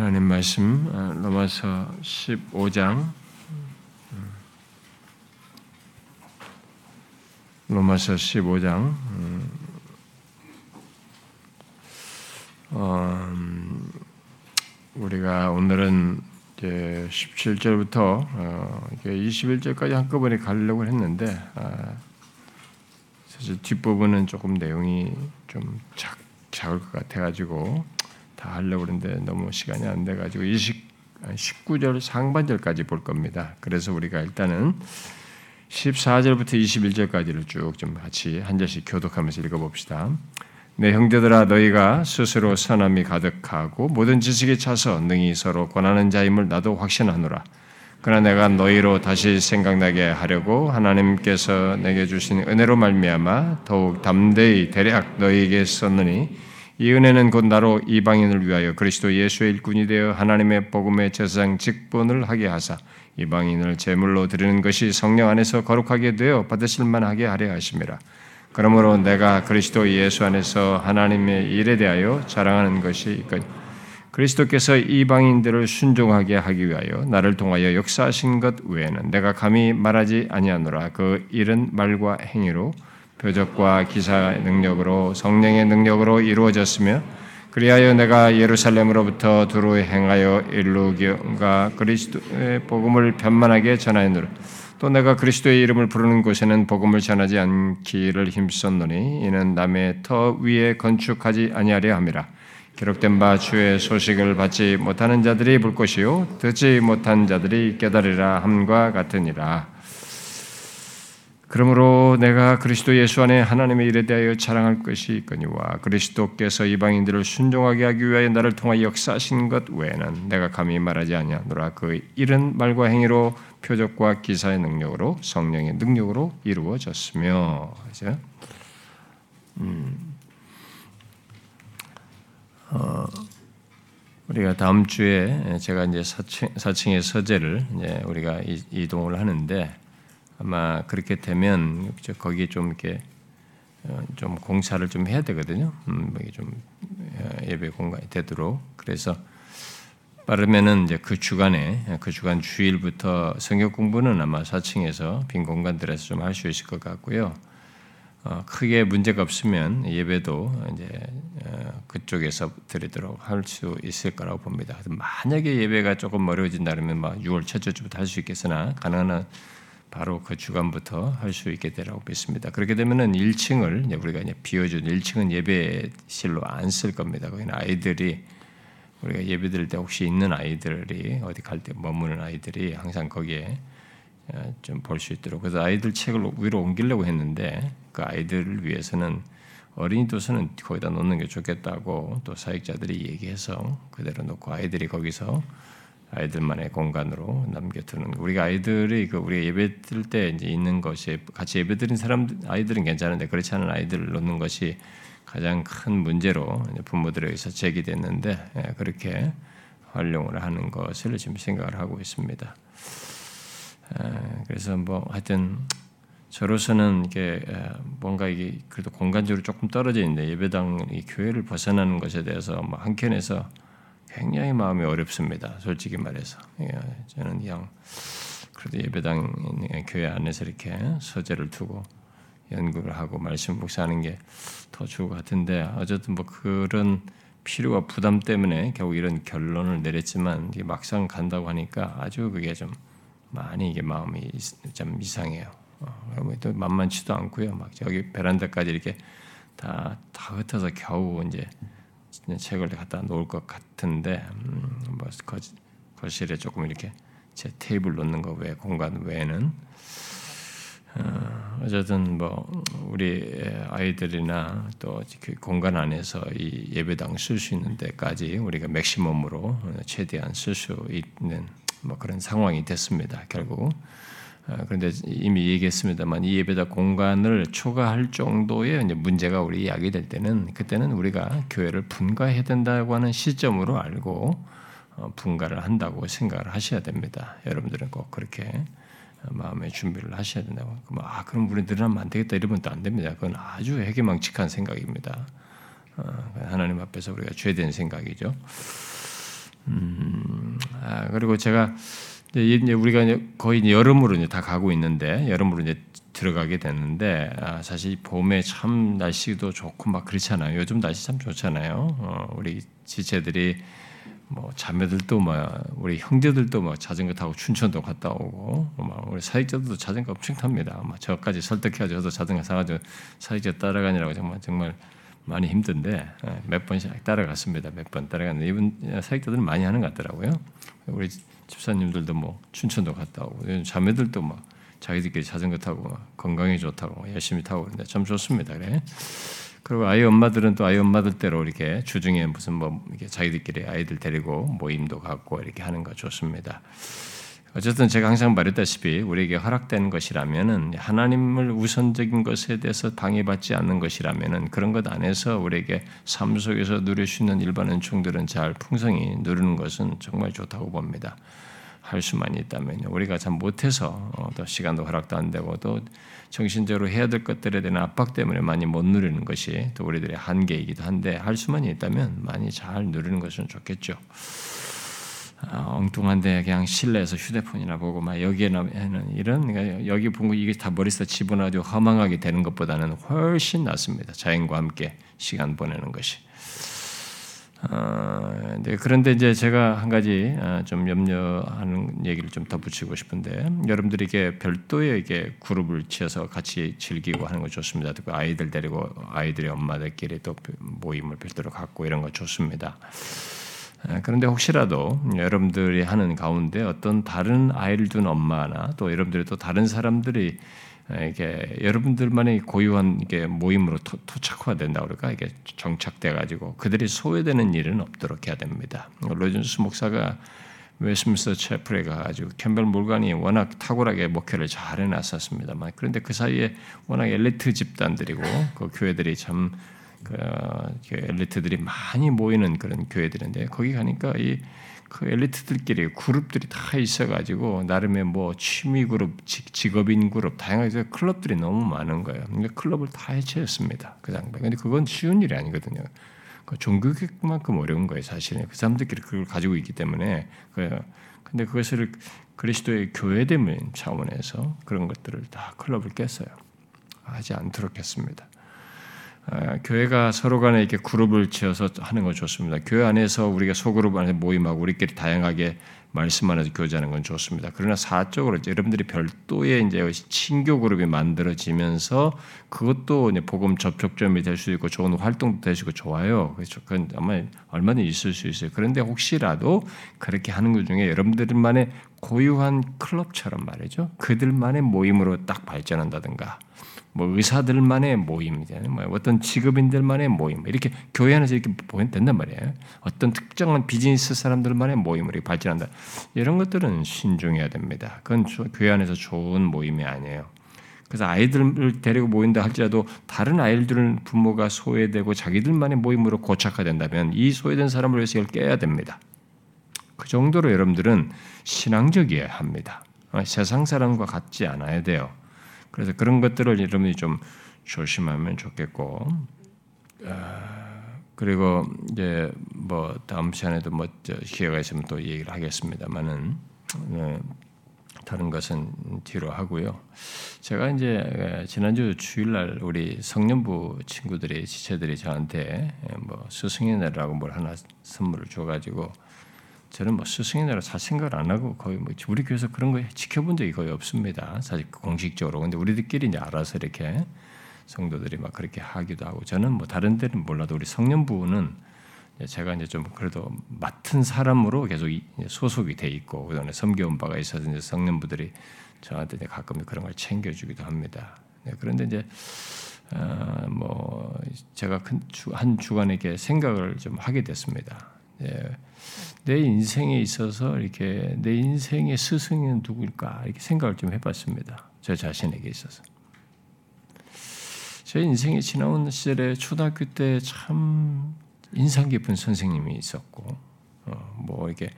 [0.00, 3.12] 하나님 말씀 어, 로마서 15장.
[7.68, 8.94] 로마서 15장.
[12.70, 13.32] 어,
[14.94, 16.22] 우리가 오늘은
[16.56, 21.92] 이제 17절부터 어, 21절까지 한꺼번에 가려고 했는데 아,
[23.28, 25.12] 사실 뒷부분은 조금 내용이
[25.46, 26.16] 좀 작,
[26.52, 27.99] 작을 것 같아가지고
[28.40, 30.88] 다 하려고 그러는데 너무 시간이 안 돼가지고 20,
[31.34, 33.54] 19절 상반절까지 볼 겁니다.
[33.60, 34.74] 그래서 우리가 일단은
[35.68, 40.10] 14절부터 21절까지를 쭉 좀 같이 한 절씩 교독하면서 읽어봅시다.
[40.76, 47.44] 내 형제들아 너희가 스스로 선함이 가득하고 모든 지식에 차서 능히 서로 권하는 자임을 나도 확신하노라.
[48.02, 55.66] 그러나 내가 너희로 다시 생각나게 하려고 하나님께서 내게 주신 은혜로 말미암아 더욱 담대히 대략 너희에게
[55.66, 56.49] 썼느니
[56.80, 62.46] 이 은혜는 곧 나로 이방인을 위하여 그리스도 예수의 일꾼이 되어 하나님의 복음의 제사장 직분을 하게
[62.46, 62.78] 하사
[63.18, 67.98] 이방인을 제물로 드리는 것이 성령 안에서 거룩하게 되어 받으실 만하게 하려 하심이라.
[68.54, 73.42] 그러므로 내가 그리스도 예수 안에서 하나님의 일에 대하여 자랑하는 것이 있거니
[74.10, 80.92] 그리스도께서 이방인들을 순종하게 하기 위하여 나를 통하여 역사하신 것 외에는 내가 감히 말하지 아니하노라.
[80.94, 82.72] 그 일은 말과 행위로
[83.20, 87.02] 표적과 기사의 능력으로 성령의 능력으로 이루어졌으며
[87.50, 94.28] 그리하여 내가 예루살렘으로부터 두루 행하여 일루기가 그리스도의 복음을 편만하게 전하였노라.
[94.78, 101.52] 또 내가 그리스도의 이름을 부르는 곳에는 복음을 전하지 않기를 힘썼노니 이는 남의 터 위에 건축하지
[101.54, 102.26] 아니하려 함이라.
[102.76, 109.79] 기록된 바 주의 소식을 받지 못하는 자들이 볼 것이요 듣지 못한 자들이 깨달으라 함과 같으니라.
[111.50, 118.08] 그러므로 내가 그리스도 예수 안에 하나님의 일에 대하여 자랑할 것이 있거니와 그리스도께서 이방인들을 순종하게 하기
[118.08, 124.20] 위하여 나를 통하여 역사하신 것 외에는 내가 감히 말하지 아니하노라 그 일은 말과 행위로 표적과
[124.20, 128.16] 기사의 능력으로 성령의 능력으로 이루어졌으며 그죠?
[129.58, 130.14] 음.
[132.70, 133.06] 어,
[134.28, 138.40] 우리가 다음 주에 제가 이제 4층, 4층의 서재를 이제 우리가
[138.70, 139.80] 이동을 하는데
[140.40, 143.02] 아마 그렇게 되면 거기에 좀 이렇게
[143.84, 145.72] 어, 좀 공사를 좀 해야 되거든요.
[145.88, 146.50] 음, 좀
[147.18, 149.16] 어, 예배 공간이 되도록 그래서
[150.26, 156.34] 빠르면은 이제 그 주간에 그 주간 주일부터 성경 공부는 아마 4층에서 빈 공간들에서 좀 할
[156.34, 157.34] 수 있을 것 같고요.
[158.22, 160.88] 어, 크게 문제가 없으면 예배도 이제
[161.46, 164.76] 어, 그쪽에서 드리도록 할 수 있을 거라고 봅니다.
[164.86, 169.26] 만약에 예배가 조금 어려워진다면 막 6월 첫째 주부터 할 수 있겠으나 가능한
[169.90, 172.50] 바로 그 주간부터 할 수 있게 되라고 믿습니다.
[172.50, 177.30] 그렇게 되면은 1층을 우리가 이제 비워준 1층은 예배실로 안 쓸 겁니다.
[177.30, 178.22] 거기는 아이들이
[179.02, 183.58] 우리가 예배 드릴 때 혹시 있는 아이들이 어디 갈 때 머무는 아이들이 항상 거기에
[184.28, 189.22] 어, 좀볼 수 있도록 그래서 아이들 책을 위로 옮기려고 했는데 그 아이들을 위해서는
[189.76, 195.42] 어린이 도서는 거기다 놓는 게 좋겠다고 또 사역자들이 얘기해서 그대로 놓고 아이들이 거기서
[196.12, 201.76] 아이들만의 공간으로 남겨두는 우리가 아이들이 그 우리 예배 드릴 때 이제 있는 것이 같이 예배
[201.76, 204.76] 드린 사람 아이들은 괜찮은데 그렇지 않은 아이들을 놓는 것이
[205.24, 209.32] 가장 큰 문제로 부모들에 의해서 제기됐는데 예, 그렇게
[209.92, 212.54] 활용을 하는 것을 지금 생각을 하고 있습니다.
[214.46, 215.58] 그래서 뭐 하여튼
[216.30, 217.40] 저로서는 이게
[217.98, 220.78] 뭔가 이게 그래도 공간적으로 조금 떨어져 있는데 예배당
[221.08, 223.48] 교회를 벗어나는 것에 대해서 뭐 한켠에서
[224.14, 225.56] 굉장히 마음이 어렵습니다.
[225.60, 226.68] 솔직히 말해서 예,
[227.08, 227.68] 저는 그냥
[228.52, 229.32] 그래도 예배당
[229.88, 231.82] 교회 안에서 이렇게 서재를 두고
[232.50, 234.18] 연구를 하고 말씀 묵상하는 게
[234.80, 237.02] 더 좋을 것 같은데 어쨌든 뭐 그런
[237.44, 242.72] 필요와 부담 때문에 결국 이런 결론을 내렸지만 막상 간다고 하니까 아주 그게 좀
[243.30, 244.30] 많이 이게 마음이
[244.72, 245.50] 좀 이상해요.
[245.80, 247.54] 어, 또 만만치도 않고요.
[247.54, 248.96] 막 저기 베란다까지 이렇게
[249.56, 251.46] 다, 다 흩어서 겨우 이제
[252.38, 255.08] 책을 갖다 놓을 것 같은데, 음, 뭐
[255.96, 256.92] 거실에 조금 이렇게
[257.34, 259.52] 제 테이블 놓는 거 외 공간 외에는
[260.96, 262.50] 어, 어쨌든 뭐
[262.88, 270.34] 우리 아이들이나 또 그 공간 안에서 이 예배당 쓸 수 있는 데까지 우리가 맥시멈으로 최대한
[270.34, 271.46] 쓸 수 있는
[271.82, 273.22] 뭐 그런 상황이 됐습니다.
[273.28, 273.70] 결국 어,
[274.64, 281.44] 그런데 이미 얘기했습니다만 이 예배당 공간을 초과할 정도의 문제가 우리 야기 될 때는 그때는 우리가
[281.50, 284.44] 교회를 분가해야 된다고 하는 시점으로 알고
[284.96, 287.36] 어, 분가를 한다고 생각을 하셔야 됩니다.
[287.46, 288.64] 여러분들은 꼭 그렇게
[289.28, 290.76] 마음의 준비를 하셔야 된다고.
[290.98, 293.14] 아 그럼 우리 늘어나면 안 되겠다 이러면 또 안 됩니다.
[293.14, 295.26] 그건 아주 해괴망측한 생각입니다.
[295.96, 298.34] 어, 하나님 앞에서 우리가 죄된 생각이죠.
[299.68, 300.58] 음.
[300.82, 301.74] 아, 그리고 제가
[302.34, 305.82] 이제 우리가 거의 여름으로 이제 다 가고 있는데 여름으로 이제
[306.12, 310.58] 들어가게 됐는데 아, 사실 봄에 참 날씨도 좋고 막 그렇잖아요.
[310.58, 311.96] 요즘 날씨 참 좋잖아요.
[311.98, 313.56] 어, 우리 지체들이
[314.28, 320.12] 뭐 자매들도 뭐 우리 형제들도 뭐 자전거 타고 춘천도 갔다 오고 뭐 우리 사역자들도 자전거
[320.12, 320.80] 엄청 탑니다.
[320.84, 322.78] 뭐 저까지 설득해가지고 저도 자전거 사가지고
[323.18, 324.74] 사역자 따라가느라고 정말 정말
[325.24, 325.90] 많이 힘든데
[326.26, 327.70] 예, 몇 번씩 따라갔습니다.
[327.74, 330.32] 몇 번 따라갔는데 이분 사역자들은 많이 하는 것 같더라고요.
[330.86, 331.08] 우리
[331.50, 334.40] 집사님들도 뭐 춘천도 갔다 오고 자매들도 뭐
[334.78, 338.54] 자기들끼리 자전거 타고 건강에 좋다고 열심히 타고 그러는데 참 좋습니다.
[338.54, 338.82] 그래.
[339.62, 345.00] 그리고 아이 엄마들은 또 아이 엄마들대로 이렇게 주중에 무슨 뭐 이렇게 자기들끼리 아이들 데리고 모임도
[345.00, 346.62] 갖고 이렇게 하는 거 좋습니다.
[347.56, 354.72] 어쨌든 제가 항상 말했다시피 우리에게 허락된 것이라면은 하나님을 우선적인 것에 대해서 방해받지 않는 것이라면은 그런
[354.72, 360.32] 것 안에서 우리에게 삶 속에서 누릴 수 있는 일반 은총들은 잘 풍성히 누리는 것은 정말
[360.32, 361.16] 좋다고 봅니다.
[361.80, 362.88] 할 수만 있다면요.
[362.88, 365.80] 우리가 참 못해서 어, 또 시간도 허락도 안 되고 또
[366.28, 371.16] 정신적으로 해야 될 것들에 대한 압박 때문에 많이 못 누리는 것이 또 우리들의 한계이기도 한데
[371.16, 373.94] 할 수만 있다면 많이 잘 누리는 것은 좋겠죠.
[375.48, 380.70] 아, 엉뚱한데 그냥 실내에서 휴대폰이나 보고 막 여기에는 이런 그러니까 여기 본 거 이게 다
[380.70, 384.12] 머릿속에 집어넣어도 허망하게 되는 것보다는 훨씬 낫습니다.
[384.12, 386.18] 자연과 함께 시간 보내는 것이.
[387.62, 394.38] 어, 네, 그런데 이제 제가 한 가지 어, 좀 염려하는 얘기를 좀 덧붙이고 싶은데 여러분들에게
[394.38, 397.92] 별도의 이게 그룹을 지어서 같이 즐기고 하는 거 좋습니다.
[397.92, 402.78] 또 아이들 데리고 아이들의 엄마들끼리 또 모임을 별도로 갖고 이런 거 좋습니다.
[403.88, 409.66] 어, 그런데 혹시라도 여러분들이 하는 가운데 어떤 다른 아이를 둔 엄마나 또 여러분들이 또 다른
[409.66, 410.38] 사람들이
[411.08, 418.26] 이게 여러분들만의 고유한 이게 모임으로 토, 착화된다 그럴까 이게 정착돼 가지고 그들이 소외되는 일은 없도록
[418.26, 418.88] 해야 됩니다.
[419.00, 420.18] 로이드 존스 목사가
[420.80, 426.54] 웨스트민스터 채플에 가가지고 캠벨 몰간이 워낙 탁월하게 목회를 잘 해놨었습니다만 그런데 그 사이에
[426.86, 428.22] 워낙 엘리트 집단들이고
[428.54, 429.52] 그 교회들이 참
[430.02, 430.16] 그
[430.92, 434.38] 엘리트들이 많이 모이는 그런 교회들인데 거기 가니까 이
[434.90, 442.02] 그 엘리트들끼리 그룹들이 다 있어가지고 나름의 뭐 취미 그룹, 직업인 그룹 다양하게 클럽들이 너무 많은
[442.02, 442.24] 거예요.
[442.24, 443.98] 그러니까 클럽을 다 해체했습니다.
[444.02, 444.32] 그 장면.
[444.32, 445.84] 근데 그건 쉬운 일이 아니거든요.
[446.44, 448.02] 그 종교계만큼 어려운 거예요.
[448.02, 450.28] 사실은 그 사람들끼리 그걸 가지고 있기 때문에.
[450.54, 450.68] 그
[451.22, 451.92] 근데 그것을
[452.34, 456.26] 그리스도의 교회됨의 차원에서 그런 것들을 다 클럽을 깼어요.
[457.04, 458.26] 하지 않도록 했습니다.
[459.26, 462.58] 아, 교회가 서로 간에 이렇게 그룹을 지어서 하는 건 좋습니다.
[462.66, 465.58] 교회 안에서 우리가 소그룹 안에 모임하고 우리끼리 다양하게
[465.92, 467.50] 말씀 안에서 교제하는 건 좋습니다.
[467.52, 472.16] 그러나 사적으로 여러분들이 별도의 이제 친교 그룹이 만들어지면서
[472.48, 476.36] 그것도 이제 복음 접촉점이 될 수 있고 좋은 활동도 되시고 좋아요.
[476.64, 477.20] 그건 아마
[477.50, 478.50] 얼마든지 있을 수 있어요.
[478.54, 479.62] 그런데 혹시라도
[479.98, 481.70] 그렇게 하는 것 중에 여러분들만의
[482.00, 483.90] 고유한 클럽처럼 말이죠.
[483.98, 486.38] 그들만의 모임으로 딱 발전한다든가
[486.92, 488.70] 뭐 의사들만의 모임이잖아요.
[488.70, 492.52] 뭐 어떤 직업인들만의 모임 이렇게 교회 안에서 이렇게 보면 된단 말이에요.
[492.80, 495.68] 어떤 특정한 비즈니스 사람들만의 모임으로 발전한다.
[496.14, 498.00] 이런 것들은 신중해야 됩니다.
[498.02, 500.26] 그건 교회 안에서 좋은 모임이 아니에요.
[500.88, 507.98] 그래서 아이들을 데리고 모인다 할지라도 다른 아이들은 부모가 소외되고 자기들만의 모임으로 고착화된다면 이 소외된 사람을
[507.98, 508.98] 위해서 이걸 깨야 됩니다.
[509.96, 511.10] 그 정도로 여러분들은
[511.44, 512.82] 신앙적이어야 합니다.
[513.24, 515.10] 세상 사람과 같지 않아야 돼요.
[515.80, 517.18] 그래서 그런 것들을 여러분이 좀
[517.64, 519.08] 조심하면 좋겠고,
[520.04, 523.88] 아, 그리고 이제 뭐 다음 시간에도 뭐
[524.26, 526.36] 기회가 있으면 또 얘기를 하겠습니다만은
[526.88, 527.18] 네,
[528.04, 529.80] 다른 것은 뒤로 하고요.
[530.42, 538.26] 제가 이제 지난주 주일날 우리 성년부 친구들이 지체들이 저한테 뭐 스승의 날이라고 뭘 하나 선물을
[538.26, 538.92] 줘가지고
[539.70, 543.52] 저는 뭐 스승이나라 잘 생각을 안 하고 거의 뭐 우리 교회에서 그런 거 지켜본 적이
[543.52, 544.40] 거의 없습니다.
[544.42, 545.40] 사실 공식적으로.
[545.40, 547.04] 근데 우리들끼리 이제 알아서 이렇게
[547.66, 551.54] 성도들이 막 그렇게 하기도 하고 저는 뭐 다른 데는 몰라도 우리 성년부는
[552.26, 554.88] 제가 이제 좀 그래도 맡은 사람으로 계속
[555.28, 558.32] 소속이 돼 있고 그다음에 섬겨온 바가 있어서 이제 성년부들이
[558.80, 561.16] 저한테 이제 가끔 그런 걸 챙겨주기도 합니다.
[561.44, 562.04] 네, 그런데 이제
[562.92, 564.18] 어, 뭐
[564.54, 564.80] 제가
[565.32, 567.90] 한 주간에게 생각을 좀 하게 됐습니다.
[568.22, 568.56] 예,
[569.24, 574.70] 내 인생에 있어서 이렇게 내 인생의 스승은 누구일까 이렇게 생각을 좀 해봤습니다.
[574.80, 575.82] 저 자신에게 있어서.
[577.84, 581.14] 제 인생에 지나온 시절에 초등학교 때 참
[581.52, 583.36] 인상 깊은 선생님이 있었고,
[583.86, 584.70] 어, 뭐 이렇게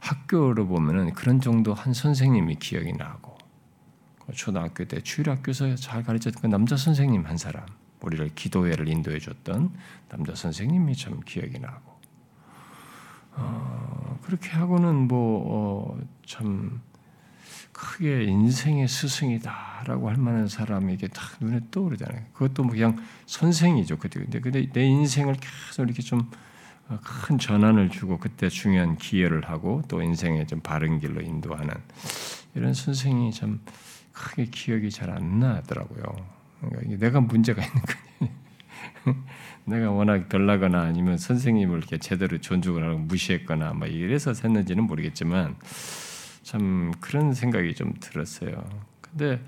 [0.00, 3.38] 학교로 보면은 그런 정도 한 선생님이 기억이 나고,
[4.34, 7.64] 초등학교 때 주일학교에서 잘 가르쳤던 그 남자 선생님 한 사람,
[8.02, 9.72] 우리를 기도회를 인도해 줬던
[10.08, 11.89] 남자 선생님이 참 기억이 나고,
[13.36, 16.90] 어, 그렇게 하고는 뭐참 어,
[17.72, 22.24] 크게 인생의 스승이다라고 할 만한 사람이 이게 딱 눈에 떠오르잖아요.
[22.32, 22.96] 그것도 뭐 그냥
[23.26, 23.98] 선생이죠.
[23.98, 26.30] 그때 근데 근데 내 인생을 계속 이렇게 좀
[26.98, 31.72] 큰 전환을 주고 그때 중요한 기여를 하고 또 인생의 좀 바른 길로 인도하는
[32.54, 33.60] 이런 선생이 참
[34.12, 36.02] 크게 기억이 잘 안 나더라고요.
[36.60, 38.30] 그러니까 내가 문제가 있는 거니.
[39.64, 45.56] 내가 워낙 덜나거나 아니면 선생님을 이렇게 제대로 존중을 하고 무시했거나 뭐 이래서 샜는지는 모르겠지만
[46.42, 48.64] 참 그런 생각이 좀 들었어요.
[49.00, 49.40] 근데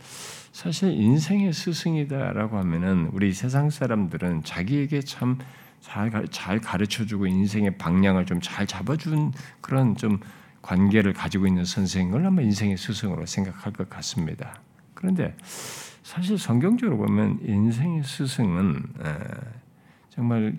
[0.52, 5.38] 사실 인생의 스승이다라고 하면은 우리 세상 사람들은 자기에게 참
[5.82, 10.20] 잘 잘 가르쳐 주고 인생의 방향을 좀 잘 잡아 준 그런 좀
[10.62, 14.60] 관계를 가지고 있는 선생을 아마 인생의 스승으로 생각할 것 같습니다.
[14.94, 15.34] 그런데
[16.02, 18.82] 사실 성경적으로 보면 인생의 스승은
[20.14, 20.58] 정말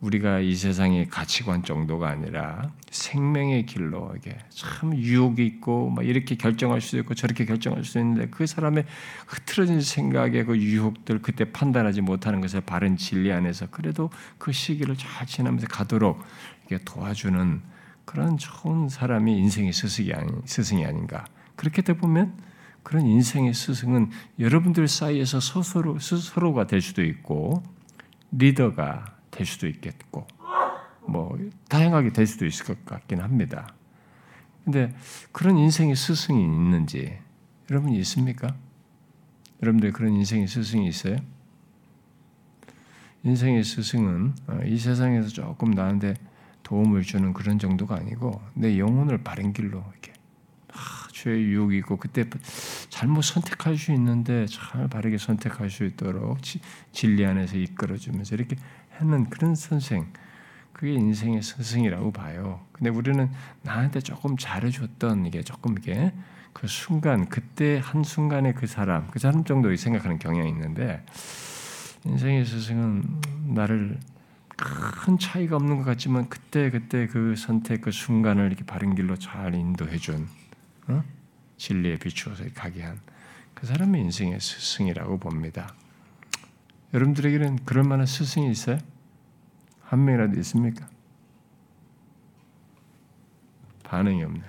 [0.00, 6.80] 우리가 이 세상의 가치관 정도가 아니라 생명의 길로 이게 참 유혹이 있고 막 이렇게 결정할
[6.80, 8.86] 수도 있고 저렇게 결정할 수도 있는데 그 사람의
[9.28, 15.26] 흐트러진 생각의 그 유혹들 그때 판단하지 못하는 것을 바른 진리 안에서 그래도 그 시기를 잘
[15.26, 16.20] 지나면서 가도록
[16.66, 17.60] 이게 도와주는
[18.04, 21.24] 그런 좋은 사람이 인생의 스승이 아닌 스승이 아닌가.
[21.54, 22.36] 그렇게 되 보면
[22.82, 27.62] 그런 인생의 스승은 여러분들 사이에서 스스로 스스로가 될 수도 있고
[28.32, 30.26] 리더가 될 수도 있겠고
[31.06, 33.74] 뭐 다양하게 될 수도 있을 것 같긴 합니다.
[34.64, 34.94] 근데
[35.32, 37.18] 그런 인생의 스승이 있는지
[37.70, 38.54] 여러분 있습니까?
[39.62, 41.16] 여러분들 그런 인생의 스승이 있어요?
[43.24, 46.14] 인생의 스승은 어, 이 세상에서 조금 나한테
[46.62, 50.12] 도움을 주는 그런 정도가 아니고 내 영혼을 바른 길로 이렇게
[51.18, 52.24] 죄의 유혹이 있고 그때
[52.88, 56.38] 잘못 선택할 수 있는데 잘 바르게 선택할 수 있도록
[56.92, 58.56] 진리 안에서 이끌어주면서 이렇게
[58.98, 60.06] 하는 그런 선생,
[60.72, 62.60] 그게 인생의 스승이라고 봐요.
[62.72, 63.28] 근데 우리는
[63.62, 66.12] 나한테 조금 잘해줬던 이게 조금 이게
[66.52, 71.04] 그 순간 그때 한 순간에 그 사람, 그 사람 정도 생각하는 경향이 있는데
[72.04, 73.02] 인생의 스승은
[73.54, 73.98] 나를
[74.56, 79.54] 큰 차이가 없는 것 같지만 그때 그때 그 선택 그 순간을 이렇게 바른 길로 잘
[79.54, 80.26] 인도해준
[80.88, 81.04] 어?
[81.56, 83.00] 진리에 비추어서 가게 한
[83.58, 85.74] 그 사람이 인생의 스승이라고 봅니다.
[86.94, 88.78] 여러분들에게는 그럴 만한 스승이 있어요?
[89.82, 90.88] 한 명이라도 있습니까?
[93.82, 94.42] 반응이 없네.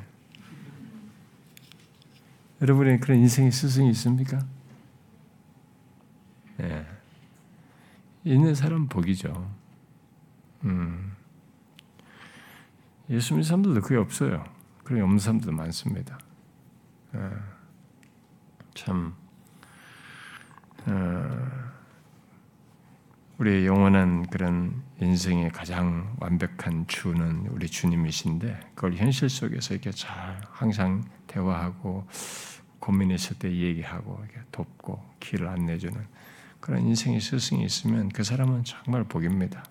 [2.62, 4.46] 여러분의 그런 인생의 스승이 있습니까?
[6.58, 6.86] 네.
[8.24, 9.52] 있는 사람 복이죠.
[10.66, 11.16] 음.
[13.10, 14.44] 예수 믿는 사람들도 그게 없어요.
[14.84, 16.20] 그런 없는 사람들도 많습니다.
[17.12, 17.20] 네.
[18.76, 19.16] 참,
[20.86, 21.70] 어,
[23.40, 31.06] 우리의 영원한 그런 인생의 가장 완벽한 주는 우리 주님이신데 그걸 현실 속에서 이렇게 잘 항상
[31.28, 32.06] 대화하고
[32.80, 35.96] 고민했을 때 얘기하고 돕고 길을 안내주는
[36.60, 39.64] 그런 인생의 스승이 있으면 그 사람은 정말 복입니다.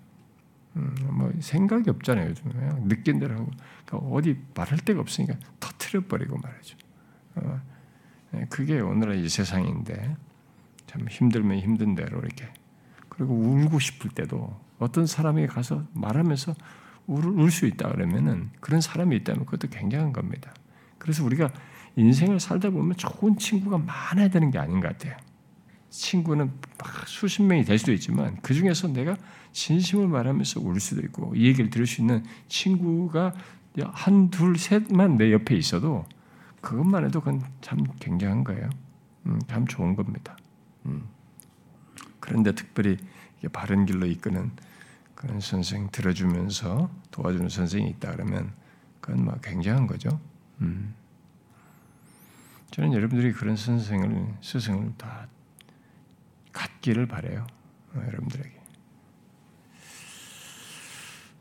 [0.76, 2.30] 음, 뭐 생각이 없잖아요.
[2.30, 3.50] 요즘 느낀 대로 하고
[3.85, 6.76] 그러니까 어디 말할 데가 없으니까 터트려 버리고 말이죠.
[7.37, 7.61] 어,
[8.35, 10.16] 예, 그게 오늘의 이 세상인데
[10.87, 12.49] 참 힘들면 힘든 대로 이렇게
[13.08, 16.54] 그리고 울고 싶을 때도 어떤 사람이 가서 말하면서
[17.06, 20.52] 울 수 있다 그러면은 그런 사람이 있다면 그것도 굉장한 겁니다.
[20.99, 21.50] 그래서 우리가
[21.97, 25.16] 인생을 살다 보면 좋은 친구가 많아야 되는 게 아닌 것 같아요.
[25.90, 26.52] 친구는
[27.06, 29.16] 수십 명이 될 수도 있지만 그 중에서 내가
[29.52, 33.32] 진심을 말하면서 울 수도 있고 이 얘기를 들을 수 있는 친구가
[33.85, 36.04] 한, 둘, 셋만 내 옆에 있어도
[36.60, 38.68] 그것만 해도 그건 참 굉장한 거예요.
[39.26, 40.36] 음, 참 좋은 겁니다.
[40.86, 41.08] 음.
[42.20, 42.96] 그런데 특별히
[43.52, 44.50] 바른 길로 이끄는
[45.14, 48.52] 그런 선생 들어주면서 도와주는 선생이 있다 그러면
[49.00, 50.20] 그건 막뭐 굉장한 거죠.
[50.60, 50.94] 음.
[52.70, 55.26] 저는 여러분들이 그런 선생을 스승을 다
[56.52, 57.46] 갖기를 바래요.
[57.94, 58.58] 어, 여러분들에게.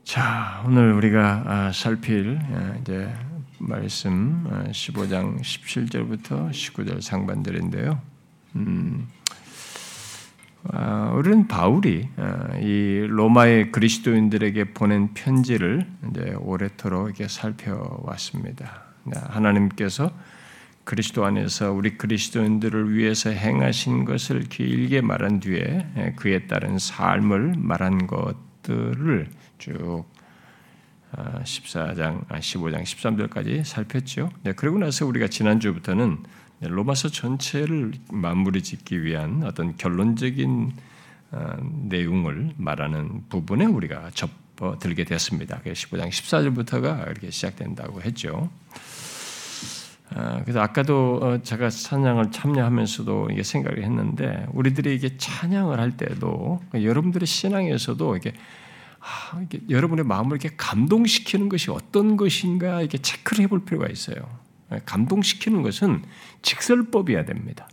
[0.03, 3.13] 자, 오늘 우리가 아, 살필 아, 이제
[3.60, 8.00] 말씀 15장 아, 17절부터 19절 상반절인데요.
[8.56, 9.08] 음,
[10.70, 18.84] 아, 우리는 바울이 아, 이 로마의 그리스도인들에게 보낸 편지를 이제 오래도록 이렇게 살펴왔습니다.
[19.04, 20.12] 네, 하나님께서
[20.84, 28.08] 그리스도 안에서 우리 그리스도인들을 위해서 행하신 것을 길게 말한 뒤에 예, 그에 따른 삶을 말한
[28.08, 30.06] 것들을 쭉
[31.16, 34.30] 14장, 15장, 13절까지 살폈죠.
[34.44, 36.18] 네, 그러고 나서 우리가 지난주부터는
[36.62, 40.74] 로마서 전체를 마무리 짓기 위한 어떤 결론적인
[41.32, 41.58] 어,
[41.90, 44.30] 내용을 말하는 부분에 우리가 접
[44.80, 45.62] 들게 됐습니다.
[45.64, 48.50] 15장 14절부터가 이렇게 시작된다고 했죠.
[50.10, 56.62] 아, 그래서 아까도 어, 제가 찬양을 참여하면서도 이게 생각을 했는데 우리들이 이게 찬양을 할 때도
[56.74, 58.34] 여러분들의 신앙에서도 이게
[59.00, 64.18] 아, 이게 여러분의 마음을 이렇게 감동시키는 것이 어떤 것인가 이렇게 체크를 해볼 필요가 있어요.
[64.74, 66.04] 예, 감동시키는 것은
[66.42, 67.68] 직설법이어야 됩니다.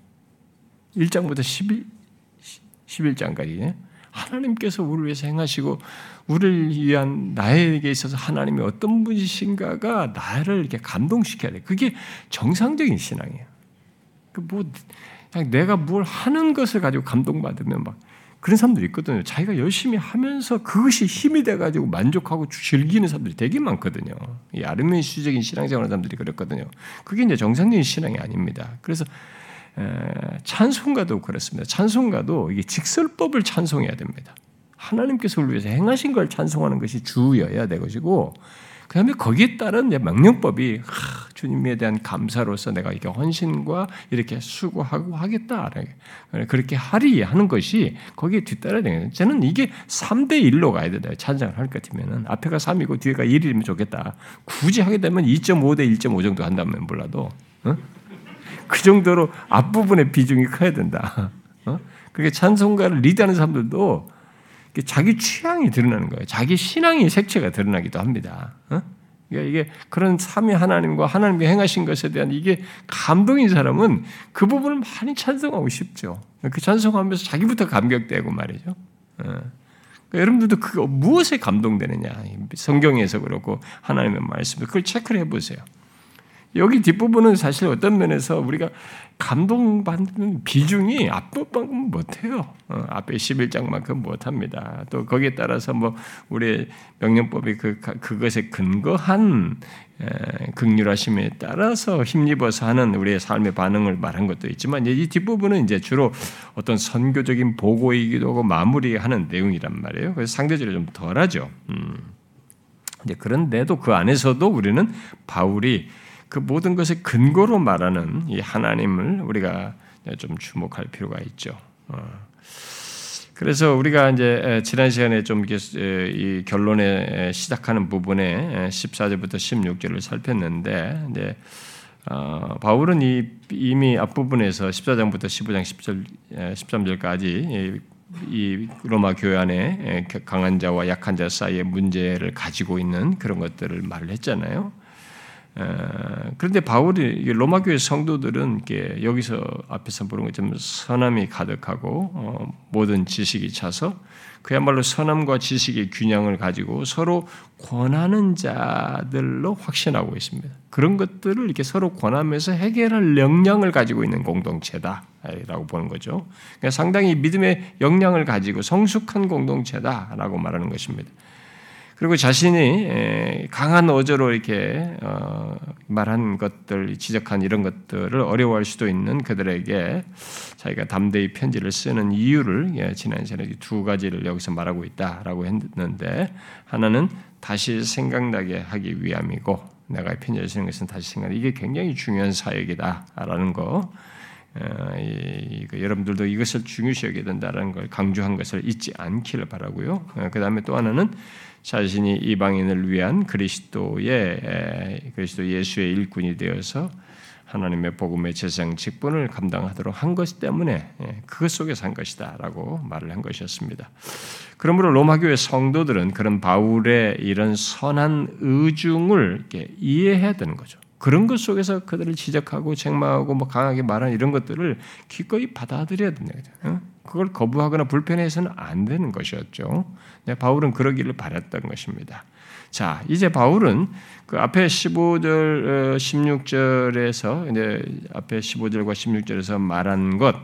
[0.97, 1.87] 1장부터 11,
[2.87, 3.75] 11장까지
[4.11, 5.81] 하나님께서 우리를 위해서 행하시고
[6.29, 11.61] 우리를 위한 나에게 있어서 하나님이 어떤 분이신가가 나를 이렇게 감동시켜야 돼.
[11.61, 11.95] 그게
[12.31, 13.47] 정상적인 신앙이에요.
[14.33, 14.71] 그뭐
[15.51, 17.99] 내가 뭘 하는 것을 가지고 감동받으면 막
[18.45, 19.23] 그런 사람들이 있거든요.
[19.23, 24.13] 자기가 열심히 하면서 그것이 힘이 돼가지고 만족하고 즐기는 사람들이 되게 많거든요.
[24.53, 26.67] 이 아르메니스적인 신앙생활 하는 사람들이 그랬거든요.
[27.05, 28.77] 그게 이제 정상적인 신앙이 아닙니다.
[28.83, 29.07] 그래서
[30.43, 31.67] 찬송가도 그렇습니다.
[31.67, 34.35] 찬송가도 이게 직설법을 찬송해야 됩니다.
[34.77, 38.35] 하나님께서 우리 위해서 행하신 걸 찬송하는 것이 주여야 되것이고
[38.95, 45.69] 그 다음에 거기에 따른 명령법이 하, 주님에 대한 감사로서 내가 이렇게 헌신과 이렇게 수고하고 하겠다.
[46.47, 49.11] 그렇게 하리 하는 것이 거기에 뒤따라야 되거든요.
[49.11, 51.11] 저는 이게 3대 1로 가야 된다.
[51.19, 54.15] 찬장을 할 것 같으면 앞에가 3이고 뒤에가 1이면 좋겠다.
[54.45, 57.31] 굳이 하게 되면 2.5대 1.5 정도 한다면 몰라도
[57.65, 57.77] 어?
[58.69, 61.33] 그 정도로 앞부분의 비중이 커야 된다.
[61.67, 61.81] 어?
[62.13, 64.14] 그게 찬송가를 리드하는 사람들도
[64.83, 66.25] 자기 취향이 드러나는 거예요.
[66.27, 68.55] 자기 신앙의 색채가 드러나기도 합니다.
[68.71, 68.83] 어?
[69.29, 75.15] 그러니까 이게 그런 삼위 하나님과 하나님께 행하신 것에 대한 이게 감동인 사람은 그 부분을 많이
[75.15, 76.21] 찬송하고 싶죠.
[76.51, 78.71] 그 찬송하면서 자기부터 감격되고 말이죠.
[78.71, 78.75] 어.
[79.19, 79.51] 그러니까
[80.13, 82.11] 여러분들도 그 무엇에 감동되느냐
[82.55, 85.59] 성경에서 그렇고 하나님의 말씀 그걸 체크를 해보세요.
[86.57, 88.71] 여기 뒷부분은 사실 어떤 면에서 우리가
[89.19, 92.53] 감동받는 비중이 앞부분만큼 못해요.
[92.69, 94.85] 어, 앞에 11장만큼 못합니다.
[94.91, 95.95] 또 거기에 따라서 뭐
[96.29, 96.69] 우리
[96.99, 99.57] 명령법이 그, 그것에 근거한
[100.57, 106.13] 극률하심에 따라서 힘입어서 하는 우리의 삶의 반응을 말한 것도 있지만 이 뒷부분은 이제 주로
[106.55, 110.15] 어떤 선교적인 보고이기도 하고 마무리하는 내용이란 말이에요.
[110.15, 111.49] 그래서 상대적으로 좀 덜하죠.
[111.71, 111.97] 음.
[113.19, 114.93] 그런데도 그 안에서도 우리는
[115.27, 115.89] 바울이
[116.35, 119.75] 그 모든 것의 근거로 말하는 이 하나님을 우리가
[120.19, 121.57] 좀 주목할 필요가 있죠.
[121.87, 121.97] 어.
[123.35, 131.37] 그래서 우리가 이제 지난 시간에 좀 이 결론에 시작하는 부분에 14절부터 16절을 살폈는데 이제
[132.11, 137.81] 어, 바울은 이, 이미 앞부분에서 14장부터 15장 10절 13절까지
[138.29, 144.11] 이 로마 교회 안에 강한 자와 약한 자 사이의 문제를 가지고 있는 그런 것들을 말을
[144.11, 144.84] 했잖아요.
[146.37, 148.63] 그런데 바울이 로마 교회 성도들은
[149.03, 153.95] 여기서 앞에서 보는 것처럼 선함이 가득하고 어, 모든 지식이 차서
[154.43, 157.27] 그야말로 선함과 지식의 균형을 가지고 서로
[157.59, 160.49] 권하는 자들로 확신하고 있습니다.
[160.69, 166.27] 그런 것들을 이렇게 서로 권하면서 해결할 역량을 가지고 있는 공동체다라고 보는 거죠.
[166.59, 171.11] 그러니까 상당히 믿음의 역량을 가지고 성숙한 공동체다라고 말하는 것입니다.
[171.97, 180.03] 그리고 자신이 강한 어조로 이렇게 어, 말한 것들, 지적한 이런 것들을 어려워할 수도 있는 그들에게
[180.57, 187.09] 자기가 담대히 편지를 쓰는 이유를 예, 지난 시간에 두 가지를 여기서 말하고 있다라고 했는데 하나는
[187.41, 191.35] 다시 생각나게 하기 위함이고 내가 편지를 쓰는 것은 다시 생각.
[191.35, 193.93] 이게 굉장히 중요한 사역이다라는 거.
[194.57, 194.97] 어,
[195.73, 200.07] 여러분들도 이것을 중요시 여겨야 된다는 걸 강조한 것을 잊지 않기를 바라고요.
[200.15, 201.11] 어, 그 다음에 또 하나는
[201.65, 206.91] 자신이 이방인을 위한 그리스도의 그리스도 예수의 일꾼이 되어서
[207.47, 213.23] 하나님의 복음의 재상 직분을 감당하도록 한 것 때문에 예, 그것 속에서 한 것이다라고 말을 한
[213.23, 213.91] 것이었습니다.
[214.59, 219.47] 그러므로 로마 교회 성도들은 그런 바울의 이런 선한 의중을
[219.79, 220.79] 이해해야 되는 거죠.
[220.99, 226.35] 그런 것 속에서 그들을 지적하고 책망하고 뭐 강하게 말하는 이런 것들을 기꺼이 받아들여야 된다.
[227.07, 229.85] 그걸 거부하거나 불편해서는 안 되는 것이었죠.
[230.25, 232.25] 네, 바울은 그러기를 바랐던 것입니다.
[232.71, 233.89] 자, 이제 바울은
[234.27, 240.35] 그 앞에 15절, 16절에서 어, 이제 앞에 15절과 16절에서 말한 것,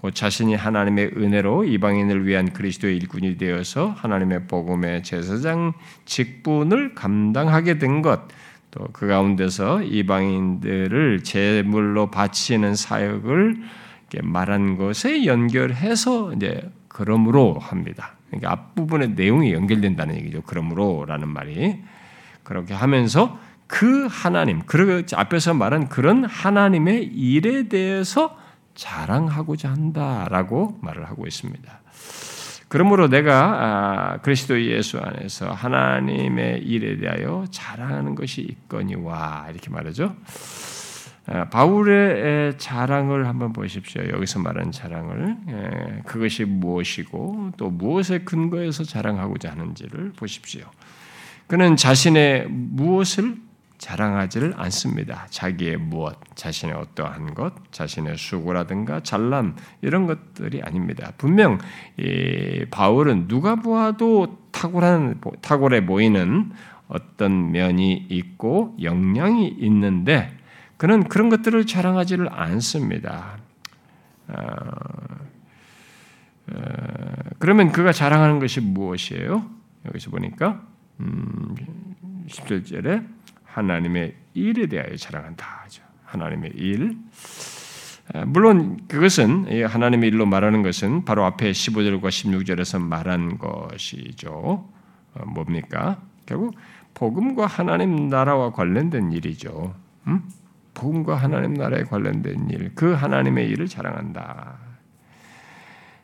[0.00, 5.74] 그 자신이 하나님의 은혜로 이방인을 위한 그리스도의 일꾼이 되어서 하나님의 복음의 제사장
[6.06, 8.20] 직분을 감당하게 된 것,
[8.72, 13.56] 또 그 가운데서 이방인들을 제물로 바치는 사역을
[14.22, 18.14] 말한 것에 연결해서 이제 그러므로 합니다.
[18.28, 20.42] 그러니까 앞부분의 내용이 연결된다는 얘기죠.
[20.42, 21.82] 그러므로라는 말이
[22.42, 28.38] 그렇게 하면서 그 하나님, 그 앞에서 말한 그런 하나님의 일에 대해서
[28.74, 31.80] 자랑하고자 한다라고 말을 하고 있습니다.
[32.68, 40.14] 그러므로 내가 아, 그리스도 예수 안에서 하나님의 일에 대하여 자랑하는 것이 있거니와 이렇게 말하죠.
[41.28, 44.02] 아, 바울의 자랑을 한번 보십시오.
[44.10, 50.64] 여기서 말하는 자랑을 예, 그것이 무엇이고 또 무엇에 근거해서 자랑하고자 하는지를 보십시오.
[51.48, 53.36] 그는 자신의 무엇을
[53.78, 55.26] 자랑하지를 않습니다.
[55.30, 61.12] 자기의 무엇, 자신의 어떠한 것, 자신의 수고라든가 잘남 이런 것들이 아닙니다.
[61.18, 61.58] 분명
[62.70, 66.52] 바울은 누가 보아도 탁월한 탁월해 보이는
[66.88, 70.35] 어떤 면이 있고 역량이 있는데
[70.76, 73.38] 그는 그런 것들을 자랑하지를 않습니다.
[74.28, 74.34] 어,
[76.48, 76.54] 어,
[77.38, 79.48] 그러면 그가 자랑하는 것이 무엇이에요?
[79.86, 80.62] 여기서 보니까
[81.00, 81.54] 음,
[82.28, 83.06] 17절에
[83.44, 85.82] 하나님의 일에 대하여 자랑한다 하죠.
[86.04, 86.96] 하나님의 일.
[88.26, 94.68] 물론 그것은 하나님의 일로 말하는 것은 바로 앞에 15절과 16절에서 말한 것이죠.
[95.14, 96.00] 어, 뭡니까?
[96.24, 96.54] 결국
[96.94, 99.74] 복음과 하나님 나라와 관련된 일이죠.
[100.06, 100.22] 음?
[100.76, 104.58] 복음과 하나님 나라에 관련된 일, 그 하나님의 일을 자랑한다.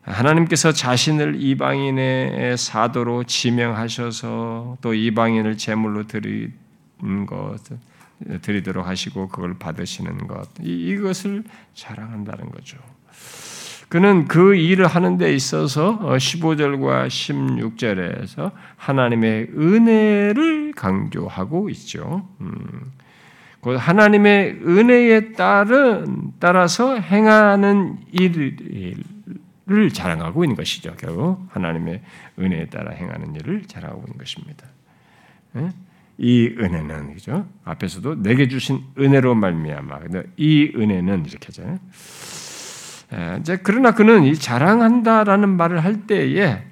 [0.03, 6.51] 하나님께서 자신을 이방인의 사도로 지명하셔서 또 이방인을 제물로 드리
[7.27, 7.59] 것
[8.43, 12.79] 드리도록 하시고 그걸 받으시는 것 이것을 자랑한다는 거죠.
[13.89, 22.27] 그는 그 일을 하는 데 있어서 15절과 어, 16절에서 하나님의 은혜를 강조하고 있죠.
[22.41, 22.93] 음.
[23.65, 28.97] 하나님의 은혜에 따른 따라서 행하는 일을
[29.93, 30.95] 자랑하고 있는 것이죠.
[30.99, 32.03] 결국 하나님의
[32.39, 34.67] 은혜에 따라 행하는 일을 자랑하고 있는 것입니다.
[35.57, 35.71] 예?
[36.19, 37.47] 이 은혜는 그죠?
[37.65, 40.01] 앞에서도 내게 주신 은혜로 말미암아.
[40.37, 41.79] 이 은혜는 이렇게 하잖아요.
[43.41, 46.63] 이제 그러나 그는 이 자랑한다라는 말을 할 때에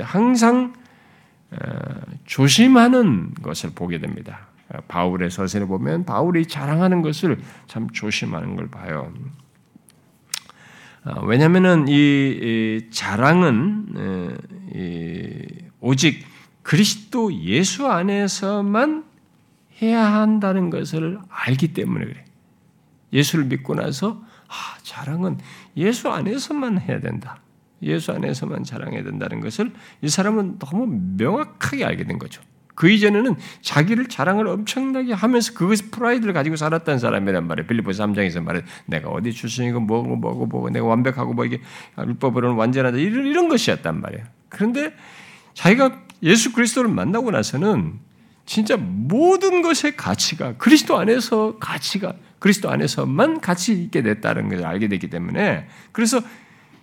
[0.00, 0.72] 항상
[2.24, 4.49] 조심하는 것을 보게 됩니다.
[4.88, 9.12] 바울의 서신을 보면 바울이 자랑하는 것을 참 조심하는 걸 봐요.
[11.04, 14.36] 어, 왜냐하면은 이 자랑은
[15.80, 16.24] 오직
[16.62, 19.04] 그리스도 예수 안에서만
[19.82, 22.24] 해야 한다는 것을 알기 때문에 그래.
[23.12, 25.38] 예수를 믿고 나서 아, 자랑은
[25.76, 27.40] 예수 안에서만 해야 된다.
[27.82, 32.42] 예수 안에서만 자랑해야 된다는 것을 이 사람은 너무 명확하게 알게 된 거죠.
[32.80, 37.66] 그 이전에는 자기를 자랑을 엄청나게 하면서 그것이 프라이드를 가지고 살았던 사람이란 말이에요.
[37.66, 41.60] 빌리포 3장에서 말해 내가 어디 출신이고 뭐고 뭐고 뭐고 내가 완벽하고 뭐 이게
[41.98, 44.24] 율법으로는 완전하다 이런 이런 것이었단 말이에요.
[44.48, 44.94] 그런데
[45.52, 47.98] 자기가 예수 그리스도를 만나고 나서는
[48.46, 55.10] 진짜 모든 것의 가치가 그리스도 안에서 가치가 그리스도 안에서만 가치 있게 됐다는 것을 알게 됐기
[55.10, 56.22] 때문에 그래서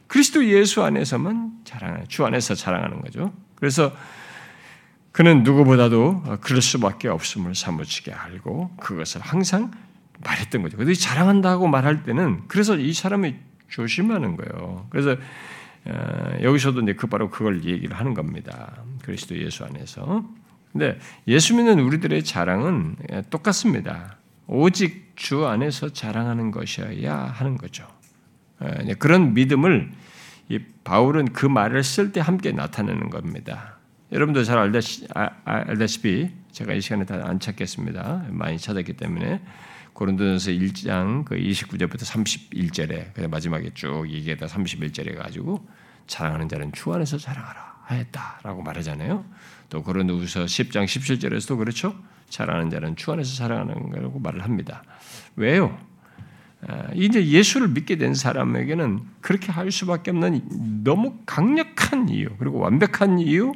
[0.05, 3.33] 그리스도 예수 안에서만 자랑하는 주 안에서 자랑하는 거죠.
[3.55, 3.91] 그래서
[5.17, 9.71] 그는 누구보다도 그럴 수밖에 없음을 사무치게 알고 그것을 항상
[10.23, 10.77] 말했던 거죠.
[10.77, 13.33] 그래서 자랑한다고 말할 때는 그래서 이 사람이
[13.67, 14.85] 조심하는 거예요.
[14.91, 15.15] 그래서
[15.85, 18.83] 어, 여기서도 이제 그 바로 그걸 얘기를 하는 겁니다.
[19.01, 20.23] 그리스도 예수 안에서.
[20.71, 22.97] 근데 예수 믿는 우리들의 자랑은
[23.31, 24.17] 똑같습니다.
[24.45, 27.87] 오직 주 안에서 자랑하는 것이어야 하는 거죠.
[28.59, 29.91] 어, 그런 믿음을
[30.83, 33.76] 바울은 그 말을 쓸 때 함께 나타내는 겁니다.
[34.11, 38.27] 여러분도 잘 알다시, 아, 알다시피 제가 이 시간에 다 안 찾겠습니다.
[38.29, 39.41] 많이 찾았기 때문에
[39.93, 45.67] 고린도전서 1장 그 29절부터 31절에 마지막에 쭉 얘기하다 31절에 가지고
[46.05, 49.25] 자랑하는 자는 주 안에서 자랑하라 하였다라고 말하잖아요.
[49.69, 51.95] 또 고린도후서 10장 17절에서도 그렇죠.
[52.29, 54.83] 자랑하는 자는 주 안에서 자랑하는 거라고 말을 합니다.
[55.35, 55.77] 왜요?
[56.65, 63.19] 아, 이제 예수를 믿게 된 사람에게는 그렇게 할 수밖에 없는 너무 강력한 이유 그리고 완벽한
[63.19, 63.53] 이유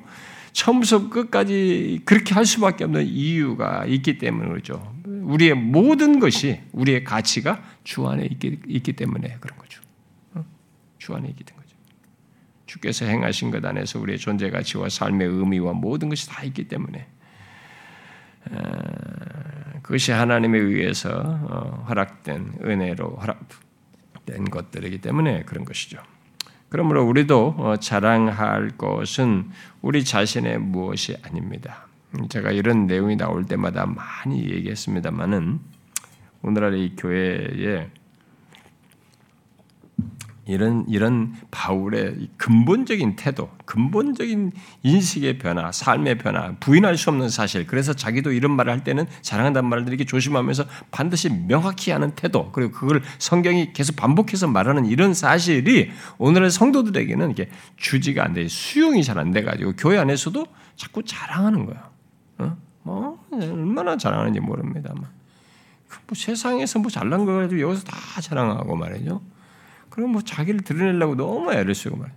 [0.53, 4.95] 처음부터 끝까지 그렇게 할 수밖에 없는 이유가 있기 때문에 그렇죠.
[5.05, 9.81] 우리의 모든 것이 우리의 가치가 주 안에 있기, 있기 때문에 그런 거죠.
[10.33, 10.45] 어?
[10.97, 11.61] 주 안에 있기 때문에.
[12.71, 17.05] 주께서 행하신 것 안에서 우리의 존재 가치와 삶의 의미와 모든 것이 다 있기 때문에
[19.81, 26.01] 그것이 하나님에 의해서 어, 허락된 은혜로 허락된 것들이기 때문에 그런 것이죠.
[26.71, 29.49] 그러므로 우리도 어, 자랑할 것은
[29.81, 31.85] 우리 자신의 무엇이 아닙니다.
[32.29, 35.59] 제가 이런 내용이 나올 때마다 많이 얘기했습니다만은
[36.43, 37.89] 오늘날 이 교회에
[40.45, 44.51] 이런 이런 바울의 근본적인 태도, 근본적인
[44.81, 47.67] 인식의 변화, 삶의 변화, 부인할 수 없는 사실.
[47.67, 52.71] 그래서 자기도 이런 말을 할 때는 자랑한다는 말을 이렇게 조심하면서 반드시 명확히 하는 태도, 그리고
[52.71, 59.19] 그걸 성경이 계속 반복해서 말하는 이런 사실이 오늘의 성도들에게는 이게 주지가 안 돼, 수용이 잘
[59.19, 61.89] 안 돼 가지고 교회 안에서도 자꾸 자랑하는 거야.
[62.39, 62.57] 어?
[62.81, 64.91] 뭐 얼마나 자랑하는지 모릅니다.
[64.95, 65.07] 뭐
[66.13, 69.21] 세상에서 뭐 잘난 거 가지고 여기서 다 자랑하고 말이죠.
[69.91, 72.15] 그럼 뭐 자기를 드러내려고 너무 애를 쓰고 말이야.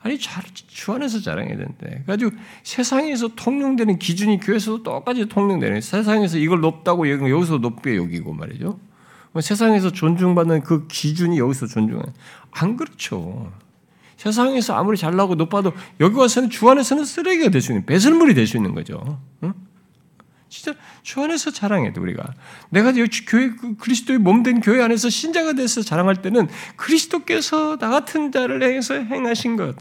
[0.00, 2.02] 아니 주 안에서 자랑해야 되는데.
[2.04, 5.80] 그래가지고 세상에서 통용되는 기준이 교회에서도 똑같이 통용되는.
[5.80, 8.78] 세상에서 이걸 높다고 여기서 높게 여기고 말이죠.
[9.32, 12.02] 뭐 세상에서 존중받는 그 기준이 여기서 존중해.
[12.50, 13.50] 안 그렇죠.
[14.18, 18.58] 세상에서 아무리 잘나고 높아도 여기 와서는 주 안에서는 쓰레기가 될 수 있는 배설물이 될 수
[18.58, 19.18] 있는 거죠.
[19.42, 19.54] 응?
[20.54, 22.22] 진짜 주 안에서 자랑해도 우리가
[22.70, 22.92] 내가
[23.26, 28.62] 교회 그 그리스도의 몸 된 교회 안에서 신자가 돼서 자랑할 때는 그리스도께서 나 같은 자를
[28.62, 29.74] 행해서 행하신 것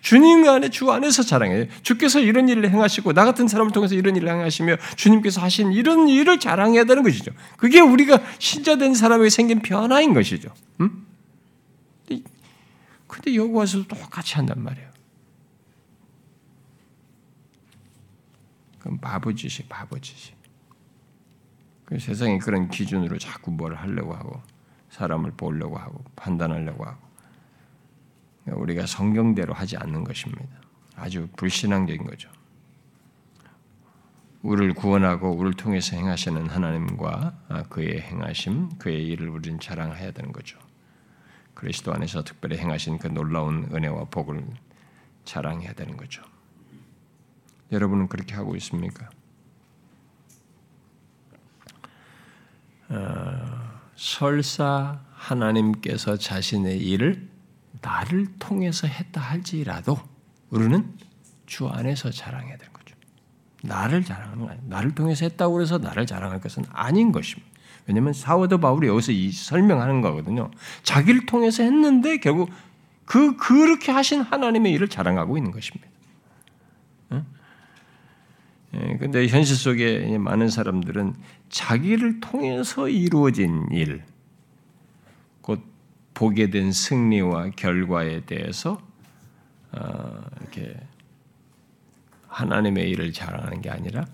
[0.00, 4.28] 주님 안에 주 안에서 자랑해 주께서 이런 일을 행하시고 나 같은 사람을 통해서 이런 일을
[4.28, 7.32] 행하시며 주님께서 하신 이런 일을 자랑해야 되는 것이죠.
[7.56, 10.50] 그게 우리가 신자 된 사람에게 생긴 변화인 것이죠.
[10.80, 11.06] 음?
[13.08, 14.91] 근데 여기 와서 똑같이 한단 말이에요.
[18.82, 20.34] 그럼 바보짓이 바보짓이.
[21.84, 24.42] 그 세상이 그런 기준으로 자꾸 뭘 하려고 하고
[24.90, 26.98] 사람을 보려고 하고 판단하려고 하고
[28.46, 30.48] 우리가 성경대로 하지 않는 것입니다.
[30.96, 32.28] 아주 불신앙적인 거죠.
[34.42, 40.58] 우리를 구원하고 우리를 통해서 행하시는 하나님과 그의 행하심, 그의 일을 우리는 자랑해야 되는 거죠.
[41.54, 44.44] 그리스도 안에서 특별히 행하신 그 놀라운 은혜와 복을
[45.24, 46.24] 자랑해야 되는 거죠.
[47.72, 49.08] 여러분은 그렇게 하고 있습니까?
[52.88, 57.28] 어, 설사 하나님께서 자신의 일을
[57.80, 59.98] 나를 통해서 했다 할지라도
[60.50, 60.92] 우리는
[61.46, 62.94] 주 안에서 자랑해야 되는 거죠.
[63.62, 67.50] 나를 자랑하는 거아요 나를 통해서 했다고 해서 나를 자랑할 것은 아닌 것입니다.
[67.86, 70.50] 왜냐하면 사워더 바울이 여기서 이 설명하는 거거든요.
[70.82, 72.50] 자기를 통해서 했는데 결국
[73.04, 75.88] 그 그렇게 하신 하나님의 일을 자랑하고 있는 것입니다.
[78.74, 81.14] 예, 근데 현실 속에 많은 사람들은
[81.50, 84.02] 자기를 통해서 이루어진 일,
[85.42, 85.62] 곧
[86.14, 88.80] 보게 된 승리와 결과에 대해서
[89.72, 90.74] 어, 이렇게
[92.28, 94.06] 하나님의 일을 자랑하는 게 아니라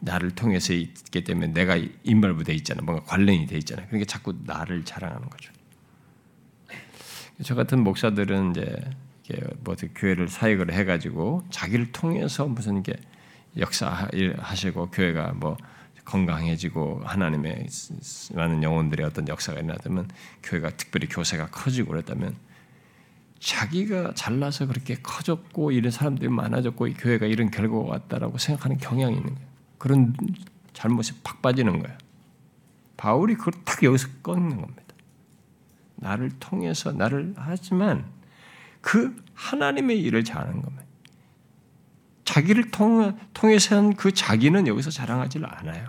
[0.00, 3.84] 나를 통해서 있기 때문에 내가 인발부돼 있잖아, 뭔가 관련이 돼 있잖아.
[3.86, 5.52] 그러니까 자꾸 나를 자랑하는 거죠.
[7.42, 8.90] 저 같은 목사들은 이제
[9.60, 12.94] 뭐 교회를 사역을 해가지고 자기를 통해서 무슨 게
[13.56, 15.56] 역사하시고 교회가 뭐
[16.04, 17.66] 건강해지고 하나님의
[18.34, 20.08] 많은 영혼들의 어떤 역사가 일어나면
[20.42, 22.36] 교회가 특별히 교세가 커지고 그랬다면
[23.40, 29.48] 자기가 잘나서 그렇게 커졌고 이런 사람들이 많아졌고 교회가 이런 결과가 왔다라고 생각하는 경향이 있는 거예요.
[29.78, 30.16] 그런
[30.72, 31.98] 잘못이 팍 빠지는 거예요.
[32.96, 34.82] 바울이 그걸 딱 여기서 끊는 겁니다.
[35.96, 38.04] 나를 통해서 나를 하지만
[38.86, 40.84] 그 하나님의 일을 잘하는 겁니다.
[42.24, 45.88] 자기를 통해서 한 그 자기는 여기서 자랑하지 않아요.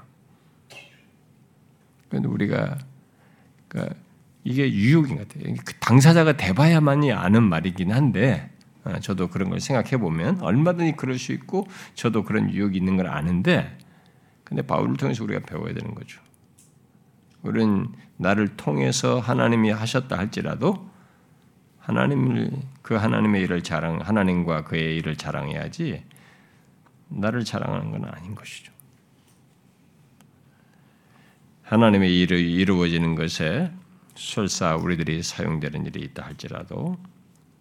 [2.09, 2.75] 그런데 우리가
[3.67, 3.95] 그러니까
[4.43, 5.53] 이게 유혹인 것 같아요.
[5.63, 8.49] 그 당사자가 돼봐야만이 아는 말이긴 한데
[8.83, 13.05] 어, 저도 그런 걸 생각해 보면 얼마든지 그럴 수 있고 저도 그런 유혹이 있는 걸
[13.09, 13.77] 아는데
[14.43, 16.19] 근데 바울을 통해서 우리가 배워야 되는 거죠.
[17.43, 20.89] 우리는 나를 통해서 하나님이 하셨다 할지라도
[21.77, 22.51] 하나님을
[22.87, 26.05] 그 하나님의 일을 자랑 하나님과 그의 일을 자랑해야지
[27.09, 28.71] 나를 자랑하는 건 아닌 것이죠.
[31.63, 33.73] 하나님의 일이 이루어지는 것에
[34.15, 36.97] 설사 우리들이 사용되는 일이 있다 할지라도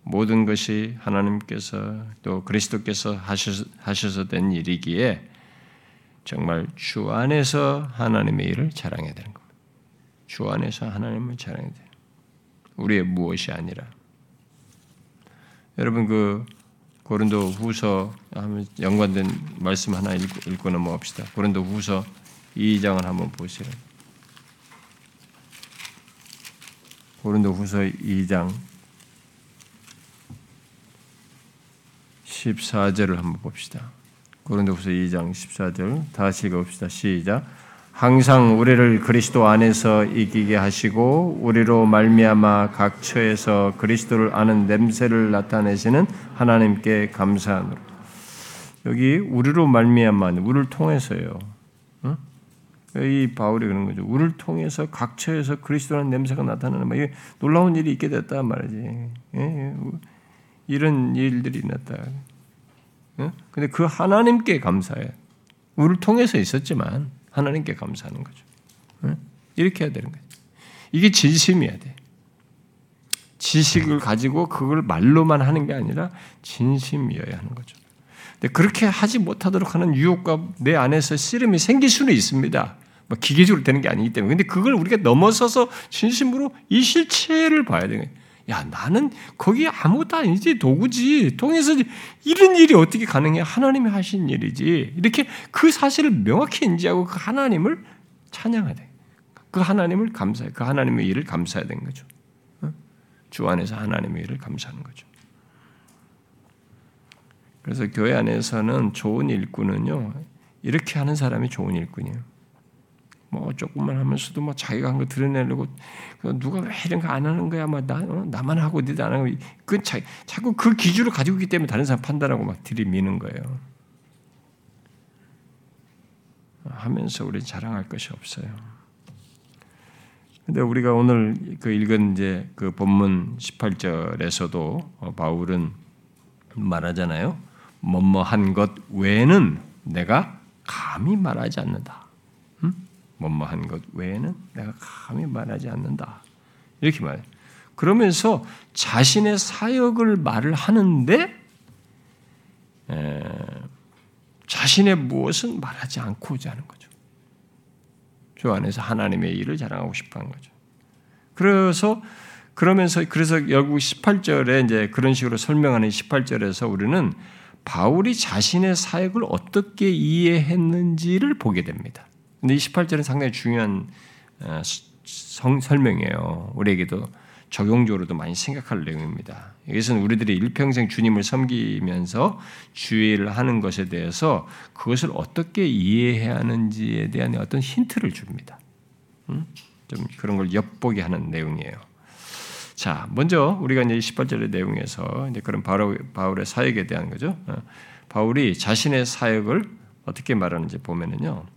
[0.04, 5.28] 모든 것이 하나님께서 또 그리스도께서 하셔서 된 일이기에
[6.22, 9.54] 정말 주 안에서 하나님의 일을 자랑해야 되는 겁니다.
[10.28, 11.86] 주 안에서 하나님을 자랑해야 돼요.
[12.76, 13.88] 우리의 무엇이 아니라.
[15.78, 16.44] 여러분 그
[17.02, 21.24] 고린도 후서 하면 연관된 말씀 하나 읽고, 읽고 넘어갑시다.
[21.34, 22.04] 고린도 후서
[22.56, 23.68] 2장을 한번 보시요
[27.22, 28.52] 고린도 후서 2장
[32.24, 33.90] 14절을 한번 봅시다.
[34.44, 36.88] 고린도 후서 2장 14절 다시 읽어봅시다.
[36.88, 37.44] 시작.
[37.96, 47.08] 항상 우리를 그리스도 안에서 이기게 하시고 우리로 말미암아 각 처에서 그리스도를 아는 냄새를 나타내시는 하나님께
[47.08, 47.80] 감사하노라.
[48.84, 51.38] 여기 우리로 말미암아 우리를 통해서요.
[52.04, 52.16] 응?
[52.96, 54.04] 이 바울이 그런 거죠.
[54.04, 56.98] 우리를 통해서 각 처에서 그리스도라는 냄새가 나타나는 막
[57.38, 58.76] 놀라운 일이 있게 됐다 말이지.
[59.36, 59.74] 예, 예.
[60.66, 61.96] 이런 일들이 났다.
[63.20, 63.30] 예?
[63.50, 65.12] 근데 그 하나님께 감사해.
[65.76, 68.38] 우리를 통해서 있었지만 하나님께 감사하는 거죠.
[69.04, 69.16] 예?
[69.56, 70.24] 이렇게 해야 되는 거죠.
[70.92, 71.94] 이게 진심이어야 돼.
[73.38, 76.10] 지식을 가지고 그걸 말로만 하는 게 아니라
[76.42, 77.76] 진심이어야 하는 거죠.
[78.40, 82.76] 근데 그렇게 하지 못하도록 하는 유혹과 내 안에서 씨름이 생길 수는 있습니다.
[83.08, 84.34] 뭐 기계적으로 되는 게 아니기 때문에.
[84.34, 88.25] 근데 그걸 우리가 넘어서서 진심으로 이 실체를 봐야 되는 거예요.
[88.48, 91.36] 야, 나는 거기 아무것도 아니지, 도구지.
[91.36, 91.72] 통해서
[92.24, 93.40] 이런 일이 어떻게 가능해?
[93.40, 94.94] 하나님이 하신 일이지.
[94.96, 97.84] 이렇게 그 사실을 명확히 인지하고 그 하나님을
[98.74, 98.88] 돼.
[99.50, 100.50] 그 하나님을 감사해.
[100.50, 102.06] 그 하나님의 일을 감사해야 되는 거죠.
[103.30, 105.06] 주 안에서 하나님의 일을 감사하는 거죠.
[107.62, 110.14] 그래서 교회 안에서는 좋은 일꾼은요,
[110.62, 112.35] 이렇게 하는 사람이 좋은 일꾼이에요.
[113.28, 115.66] 뭐 조금만 하면서도 뭐 자기가 한 거 드러내려고
[116.38, 117.66] 누가 왜 이런 거 안 하는 거야?
[117.66, 118.24] 막 나, 어?
[118.26, 119.26] 나만 하고 니도 안 하고
[119.64, 123.58] 그 자, 자꾸 그 기준을 가지고 있기 때문에 다른 사람 판단하고 막 들이미는 거예요.
[126.68, 128.48] 하면서 우리 자랑할 것이 없어요.
[130.44, 134.54] 근데 우리가 오늘 그 읽은 이제 그 본문 18절에서도
[134.98, 135.72] 어, 바울은
[136.54, 137.36] 말하잖아요.
[137.80, 142.05] 뭐뭐한 것 외에는 내가 감히 말하지 않는다.
[143.18, 143.22] 음?
[143.22, 146.22] 뭐뭐한 것 외에는 내가 감히 말하지 않는다.
[146.80, 147.22] 이렇게 말해.
[147.74, 151.34] 그러면서 자신의 사역을 말을 하는데
[152.90, 153.22] 에,
[154.46, 156.88] 자신의 무엇은 말하지 않고자 하는 거죠.
[158.36, 160.50] 주 안에서 하나님의 일을 자랑하고 싶어 하는 거죠.
[161.34, 162.02] 그래서
[162.54, 167.12] 그러면서 그래서 결국 18절에 이제 그런 식으로 설명하는 18절에서 우리는
[167.64, 172.06] 바울이 자신의 사역을 어떻게 이해했는지를 보게 됩니다.
[172.46, 173.88] 근데 이 18절은 상당히 중요한
[174.38, 174.62] 어,
[175.04, 176.52] 성, 설명이에요.
[176.54, 177.08] 우리에게도
[177.50, 179.54] 적용적으로도 많이 생각할 내용입니다.
[179.68, 182.38] 이것은 우리들이 일평생 주님을 섬기면서
[182.72, 188.60] 주의를 하는 것에 대해서 그것을 어떻게 이해해야 하는지에 대한 어떤 힌트를 줍니다.
[189.30, 189.44] 음?
[189.88, 191.72] 좀 그런 걸 엿보게 하는 내용이에요.
[192.76, 197.36] 자, 먼저 우리가 이제 18절의 내용에서 이제 그런 바울, 바울의 사역에 대한 거죠.
[197.48, 197.60] 어,
[198.08, 199.64] 바울이 자신의 사역을
[200.04, 201.55] 어떻게 말하는지 보면은요.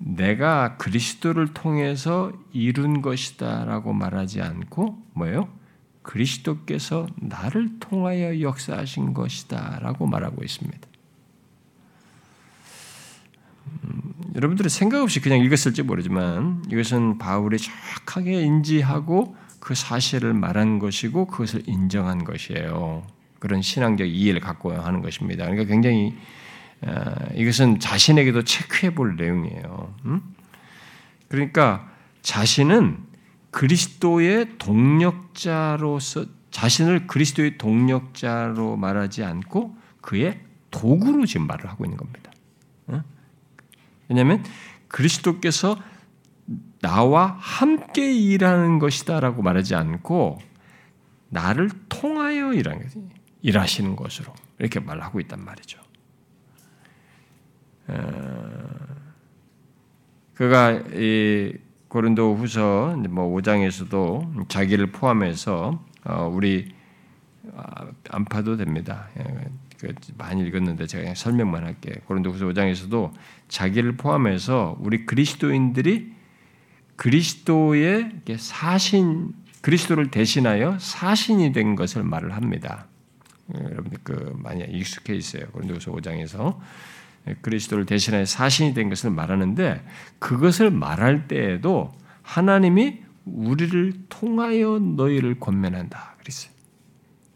[0.00, 5.48] 내가 그리스도를 통해서 이룬 것이다라고 말하지 않고 뭐예요?
[6.02, 10.88] 그리스도께서 나를 통하여 역사하신 것이다라고 말하고 있습니다.
[13.84, 21.26] 음, 여러분들이 생각 없이 그냥 읽었을지 모르지만 이것은 바울이 정확하게 인지하고 그 사실을 말한 것이고
[21.26, 23.06] 그것을 인정한 것이에요.
[23.38, 25.44] 그런 신앙적 이해를 갖고 하는 것입니다.
[25.44, 26.16] 그러니까 굉장히 어,
[27.34, 29.94] 이것은 자신에게도 체크해 볼 내용이에요.
[30.06, 30.22] 음?
[31.28, 31.90] 그러니까
[32.22, 32.98] 자신은
[33.50, 40.40] 그리스도의 동력자로서 자신을 그리스도의 동력자로 말하지 않고 그의
[40.70, 42.30] 도구로 지금 말을 하고 있는 겁니다.
[42.86, 43.02] 어?
[44.08, 44.44] 왜냐하면
[44.88, 45.80] 그리스도께서
[46.80, 50.38] 나와 함께 일하는 것이다라고 말하지 않고
[51.28, 52.52] 나를 통하여
[53.42, 55.78] 일하시는 것으로 이렇게 말하고 있단 말이죠.
[60.34, 61.52] 그가 이
[61.88, 66.72] 고린도 후서 뭐 5장에서도 자기를 포함해서 어, 우리
[67.54, 69.08] 아, 안 파도 됩니다.
[69.18, 69.24] 예,
[69.78, 72.00] 그 많이 읽었는데 제가 그냥 설명만 할게.
[72.06, 73.12] 고린도후서 5장에서도
[73.48, 76.12] 자기를 포함해서 우리 그리스도인들이
[76.96, 82.86] 그리스도의 사신 그리스도를 대신하여 사신이 된 것을 말을 합니다.
[83.54, 85.46] 예, 여러분들 그 많이 익숙해 있어요.
[85.48, 86.58] 고린도후서 5장에서
[87.42, 89.84] 그리스도를 대신하여 사신이 된 것을 말하는데
[90.18, 96.16] 그것을 말할 때에도 하나님이 우리를 통하여 너희를 권면한다.
[96.18, 96.52] 그랬어요.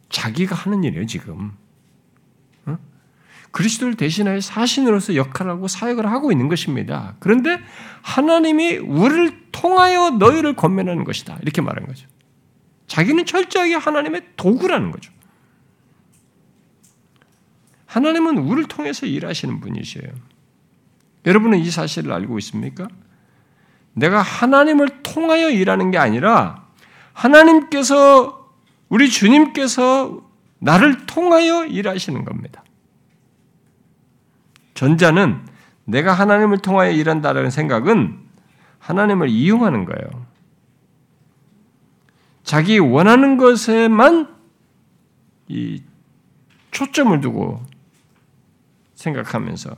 [0.08, 1.52] 자기가 하는 일이에요, 지금.
[2.66, 2.78] 어?
[3.50, 7.16] 그리스도를 대신하여 사신으로서 역할하고 사역을 하고 있는 것입니다.
[7.18, 7.58] 그런데
[8.02, 11.38] 하나님이 우리를 통하여 너희를 권면하는 것이다.
[11.42, 12.06] 이렇게 말한 거죠.
[12.86, 15.12] 자기는 철저하게 하나님의 도구라는 거죠.
[17.94, 20.12] 하나님은 우리를 통해서 일하시는 분이세요.
[21.26, 22.88] 여러분은 이 사실을 알고 있습니까?
[23.92, 26.66] 내가 하나님을 통하여 일하는 게 아니라
[27.12, 28.50] 하나님께서
[28.88, 30.28] 우리 주님께서
[30.58, 32.64] 나를 통하여 일하시는 겁니다.
[34.74, 35.46] 전자는
[35.84, 38.18] 내가 하나님을 통하여 일한다는 생각은
[38.80, 40.26] 하나님을 이용하는 거예요.
[42.42, 44.34] 자기 원하는 것에만
[45.46, 45.80] 이
[46.72, 47.73] 초점을 두고
[49.04, 49.76] 생각하면서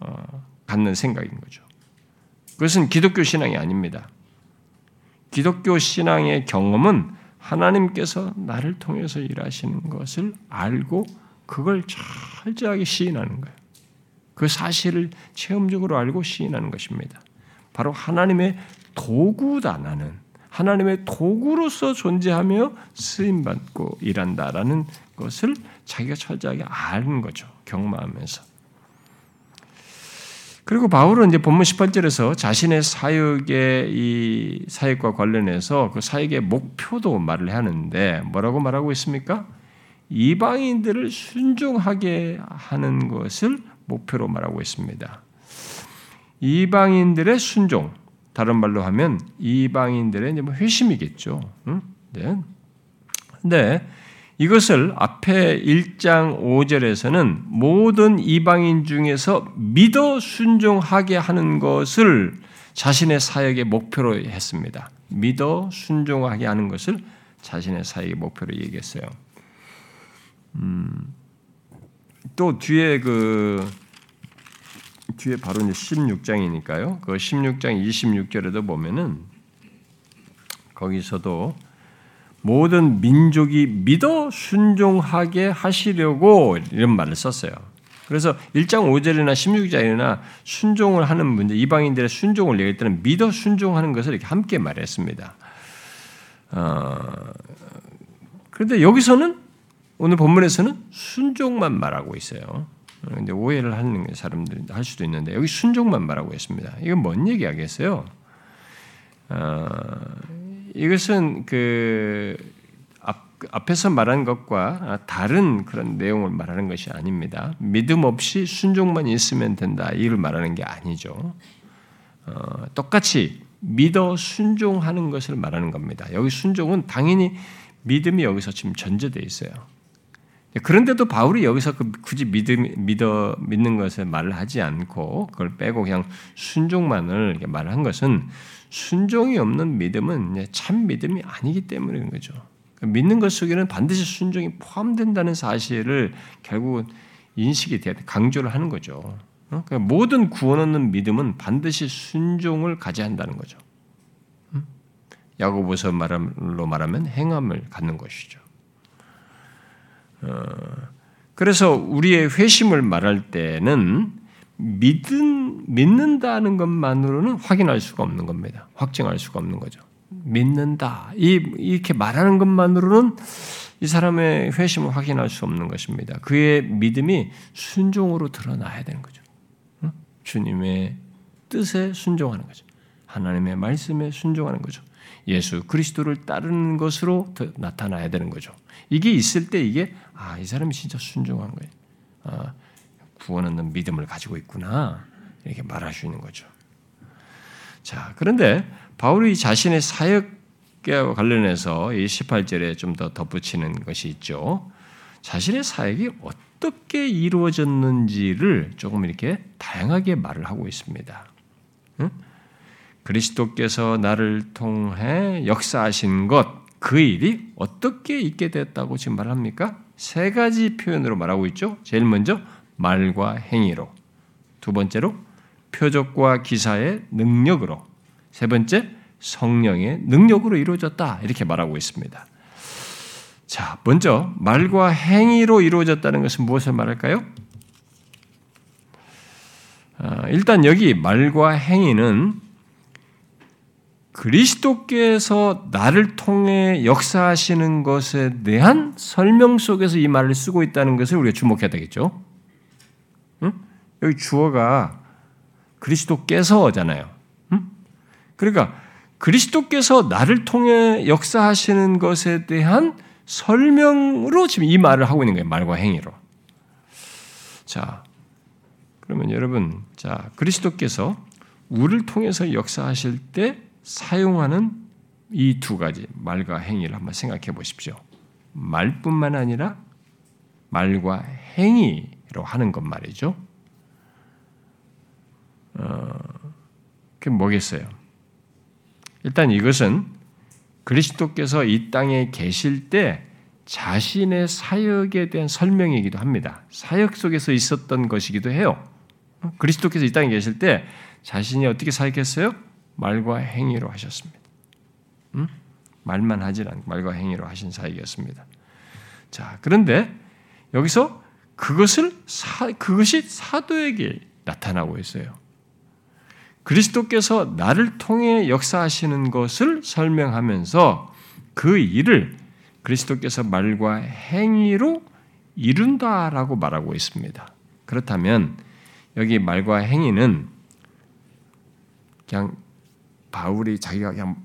[0.00, 1.62] 어, 갖는 생각인 거죠.
[2.52, 4.08] 그것은 기독교 신앙이 아닙니다.
[5.30, 11.04] 기독교 신앙의 경험은 하나님께서 나를 통해서 일하시는 것을 알고
[11.46, 13.56] 그걸 철저하게 시인하는 거예요.
[14.34, 17.20] 그 사실을 체험적으로 알고 시인하는 것입니다.
[17.72, 18.56] 바로 하나님의
[18.94, 20.12] 도구다 나는
[20.48, 25.54] 하나님의 도구로서 존재하며 쓰임 받고 일한다라는 것을
[25.84, 27.53] 자기가 철저하게 아는 거죠.
[27.64, 28.42] 경험하면서.
[30.64, 38.22] 그리고 바울은 이제 본문 18절에서 자신의 사역의 이 사역과 관련해서 그 사역의 목표도 말을 하는데
[38.32, 39.46] 뭐라고 말하고 있습니까?
[40.08, 45.22] 이방인들을 순종하게 하는 것을 목표로 말하고 있습니다.
[46.40, 47.92] 이방인들의 순종,
[48.32, 51.40] 다른 말로 하면 이방인들의 뭐 회심이겠죠.
[51.68, 51.82] 응?
[52.12, 52.38] 네.
[53.42, 53.86] 근데
[54.38, 62.34] 이것을 앞에 1장 5절에서는 모든 이방인 중에서 믿어 순종하게 하는 것을
[62.72, 64.90] 자신의 사역의 목표로 했습니다.
[65.08, 66.98] 믿어 순종하게 하는 것을
[67.42, 69.02] 자신의 사역의 목표로 얘기했어요.
[70.56, 71.14] 음,
[72.34, 73.68] 또 뒤에 그
[75.16, 77.00] 뒤에 바로 이제 16장이니까요.
[77.00, 79.20] 그 16장 26절에도 보면은
[80.74, 81.54] 거기서도
[82.46, 87.52] 모든 민족이 믿어 순종하게 하시려고 이런 말을 썼어요.
[88.06, 94.26] 그래서 1장 5절이나 16장이나 순종을 하는 문제, 이방인들의 순종을 얘기할 때는 믿어 순종하는 것을 이렇게
[94.26, 95.34] 함께 말했습니다.
[96.50, 96.98] 어,
[98.50, 99.38] 그런데 여기서는
[99.96, 102.66] 오늘 본문에서는 순종만 말하고 있어요.
[103.06, 106.74] 근데 오해를 하는 사람들 할 수도 있는데 여기 순종만 말하고 있습니다.
[106.82, 108.04] 이건 뭔 얘기 하겠어요?
[109.30, 109.66] 어,
[110.74, 112.36] 이것은 그
[113.00, 117.54] 앞, 앞에서 말한 것과 다른 그런 내용을 말하는 것이 아닙니다.
[117.58, 119.90] 믿음 없이 순종만 있으면 된다.
[119.94, 121.34] 이걸 말하는 게 아니죠.
[122.26, 126.06] 어, 똑같이 믿어 순종하는 것을 말하는 겁니다.
[126.12, 127.32] 여기 순종은 당연히
[127.82, 129.50] 믿음이 여기서 지금 전제되어 있어요.
[130.62, 136.04] 그런데도 바울이 여기서 그 굳이 믿음, 믿어, 믿는 것을 말을 하지 않고 그걸 빼고 그냥
[136.36, 138.28] 순종만을 말한 것은
[138.74, 142.34] 순종이 없는 믿음은 참 믿음이 아니기 때문인 거죠.
[142.74, 146.12] 그러니까 믿는 것 속에는 반드시 순종이 포함된다는 사실을
[146.42, 146.86] 결국은
[147.36, 148.02] 인식이 돼야 돼.
[148.04, 149.00] 강조를 하는 거죠.
[149.04, 149.64] 어?
[149.64, 153.58] 그러니까 모든 구원 얻는 믿음은 반드시 순종을 가져야 한다는 거죠.
[155.38, 158.40] 야고보서 말로 말하면 행함을 갖는 것이죠.
[160.22, 160.42] 어,
[161.36, 164.12] 그래서 우리의 회심을 말할 때는
[164.56, 168.68] 믿은, 믿는다는 것만으로는 확인할 수가 없는 겁니다.
[168.74, 169.80] 확증할 수가 없는 거죠.
[170.08, 171.12] 믿는다.
[171.16, 173.16] 이, 이렇게 말하는 것만으로는
[173.80, 176.18] 이 사람의 회심을 확인할 수 없는 것입니다.
[176.20, 179.22] 그의 믿음이 순종으로 드러나야 되는 거죠.
[180.22, 180.96] 주님의
[181.48, 182.64] 뜻에 순종하는 거죠.
[183.06, 184.82] 하나님의 말씀에 순종하는 거죠.
[185.28, 188.52] 예수 그리스도를 따르는 것으로 나타나야 되는 거죠.
[188.90, 191.70] 이게 있을 때 이게 아, 이 사람이 진짜 순종한 거예요.
[192.24, 192.54] 아,
[193.24, 195.04] 구원 얻는 믿음을 가지고 있구나.
[195.44, 196.46] 이렇게 말할 수 있는 거죠.
[197.82, 198.66] 자, 그런데
[198.98, 204.70] 바울이 자신의 사역과 관련해서 이 18절에 좀 더 덧붙이는 것이 있죠.
[205.22, 211.26] 자신의 사역이 어떻게 이루어졌는지를 조금 이렇게 다양하게 말을 하고 있습니다.
[212.00, 212.10] 응?
[213.02, 219.78] 그리스도께서 나를 통해 역사하신 것, 그 일이 어떻게 있게 됐다고 지금 말합니까?
[219.96, 221.78] 세 가지 표현으로 말하고 있죠.
[221.82, 222.40] 제일 먼저
[222.76, 223.90] 말과 행위로,
[224.60, 225.14] 두 번째로
[225.72, 227.84] 표적과 기사의 능력으로,
[228.30, 232.26] 세 번째 성령의 능력으로 이루어졌다 이렇게 말하고 있습니다.
[233.46, 237.24] 자, 먼저 말과 행위로 이루어졌다는 것은 무엇을 말할까요?
[239.98, 242.40] 아, 일단 여기 말과 행위는
[244.12, 251.68] 그리스도께서 나를 통해 역사하시는 것에 대한 설명 속에서 이 말을 쓰고 있다는 것을 우리가 주목해야
[251.68, 252.22] 되겠죠.
[254.04, 254.08] 응?
[254.08, 255.00] 여기 주어가
[255.78, 257.10] 그리스도께서잖아요.
[257.52, 257.70] 응?
[258.36, 258.74] 그러니까
[259.18, 265.48] 그리스도께서 나를 통해 역사하시는 것에 대한 설명으로 지금 이 말을 하고 있는 거예요.
[265.48, 266.12] 말과 행위로.
[267.64, 268.04] 자,
[269.00, 271.16] 그러면 여러분, 자 그리스도께서
[271.68, 274.72] 우리를 통해서 역사하실 때 사용하는
[275.30, 277.96] 이 두 가지 말과 행위를 한번 생각해 보십시오.
[278.52, 279.76] 말뿐만 아니라
[280.68, 281.22] 말과
[281.56, 283.34] 행위로 하는 것 말이죠.
[285.74, 286.18] 어,
[287.18, 287.88] 그게 뭐겠어요?
[289.22, 290.06] 일단 이것은
[290.84, 293.24] 그리스도께서 이 땅에 계실 때
[293.64, 296.62] 자신의 사역에 대한 설명이기도 합니다.
[296.70, 298.82] 사역 속에서 있었던 것이기도 해요.
[299.58, 300.84] 그리스도께서 이 땅에 계실 때
[301.22, 302.54] 자신이 어떻게 사역했어요?
[302.96, 304.38] 말과 행위로 하셨습니다.
[305.36, 305.48] 음?
[306.02, 308.44] 말만 하질 않고 말과 행위로 하신 사역이었습니다.
[309.30, 310.14] 자, 그런데
[310.74, 311.22] 여기서
[311.56, 315.34] 그것을 사, 그것이 사도에게 나타나고 있어요.
[316.64, 321.12] 그리스도께서 나를 통해 역사하시는 것을 설명하면서
[321.52, 322.36] 그 일을
[322.82, 325.02] 그리스도께서 말과 행위로
[325.56, 327.46] 이룬다라고 말하고 있습니다.
[327.86, 328.56] 그렇다면
[329.16, 330.48] 여기 말과 행위는
[332.26, 332.56] 그냥
[333.30, 334.36] 바울이 자기가 그냥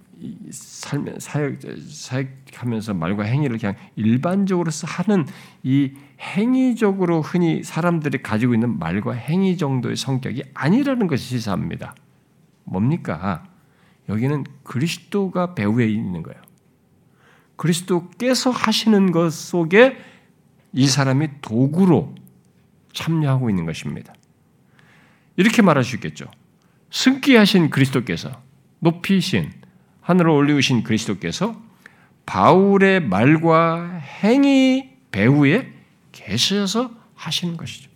[0.52, 1.60] 살면 사역
[1.90, 5.26] 사역하면서 말과 행위를 그냥 일반적으로 하는
[5.64, 11.96] 이 행위적으로 흔히 사람들이 가지고 있는 말과 행위 정도의 성격이 아니라는 것이 시사합니다.
[12.70, 13.44] 뭡니까?
[14.08, 16.42] 여기는 그리스도가 배후에 있는 거예요.
[17.56, 19.98] 그리스도께서 하시는 것 속에
[20.72, 22.16] 이 사람이 도구로
[22.94, 24.14] 참여하고 있는 것입니다.
[25.36, 26.26] 이렇게 말할 수 있겠죠.
[26.92, 28.32] 승기하신 그리스도께서
[28.80, 29.52] 높이신
[30.02, 31.62] 하늘을 올리우신 그리스도께서
[32.26, 35.74] 바울의 말과 행위 배후에
[36.12, 37.90] 계셔서 하시는 것이죠.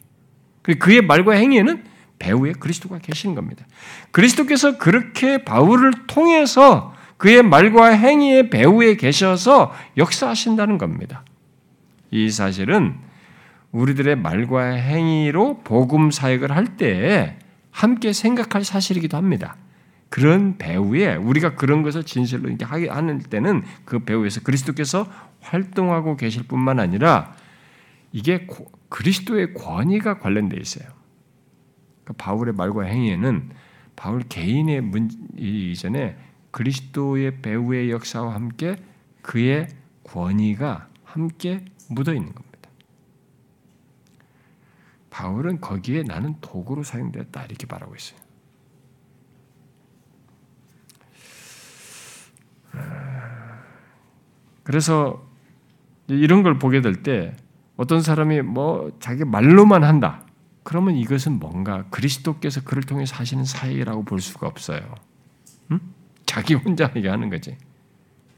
[0.79, 3.65] 그의 말과 행위에는 배후에 그리스도가 계시는 겁니다.
[4.11, 11.23] 그리스도께서 그렇게 바울을 통해서 그의 말과 행위의 배후에 계셔서 역사하신다는 겁니다.
[12.11, 12.95] 이 사실은
[13.71, 17.37] 우리들의 말과 행위로 복음 사역을 할 때
[17.73, 19.57] 함께 생각할 사실이기도 합니다.
[20.09, 25.07] 그런 배후에 우리가 그런 것을 진실로 이렇게 하는 때는 그 배후에서 그리스도께서
[25.41, 27.33] 활동하고 계실 뿐만 아니라
[28.11, 28.47] 이게
[28.89, 30.87] 그리스도의 권위가 관련돼 있어요.
[32.03, 33.49] 그러니까 바울의 말과 행위에는
[33.95, 36.17] 바울 개인의 문 이전에
[36.51, 38.75] 그리스도의 배후의 역사와 함께
[39.21, 39.67] 그의
[40.03, 42.69] 권위가 함께 묻어 있는 겁니다.
[45.09, 48.19] 바울은 거기에 나는 도구로 사용되었다 이렇게 말하고 있어요.
[54.63, 55.27] 그래서
[56.07, 57.35] 이런 걸 보게 될 때
[57.75, 60.25] 어떤 사람이 뭐 자기 말로만 한다.
[60.63, 64.95] 그러면 이것은 뭔가 그리스도께서 그를 통해서 하시는 사역이라고 볼 수가 없어요.
[65.71, 65.79] 응?
[66.25, 67.57] 자기 혼자 얘기하는 거지.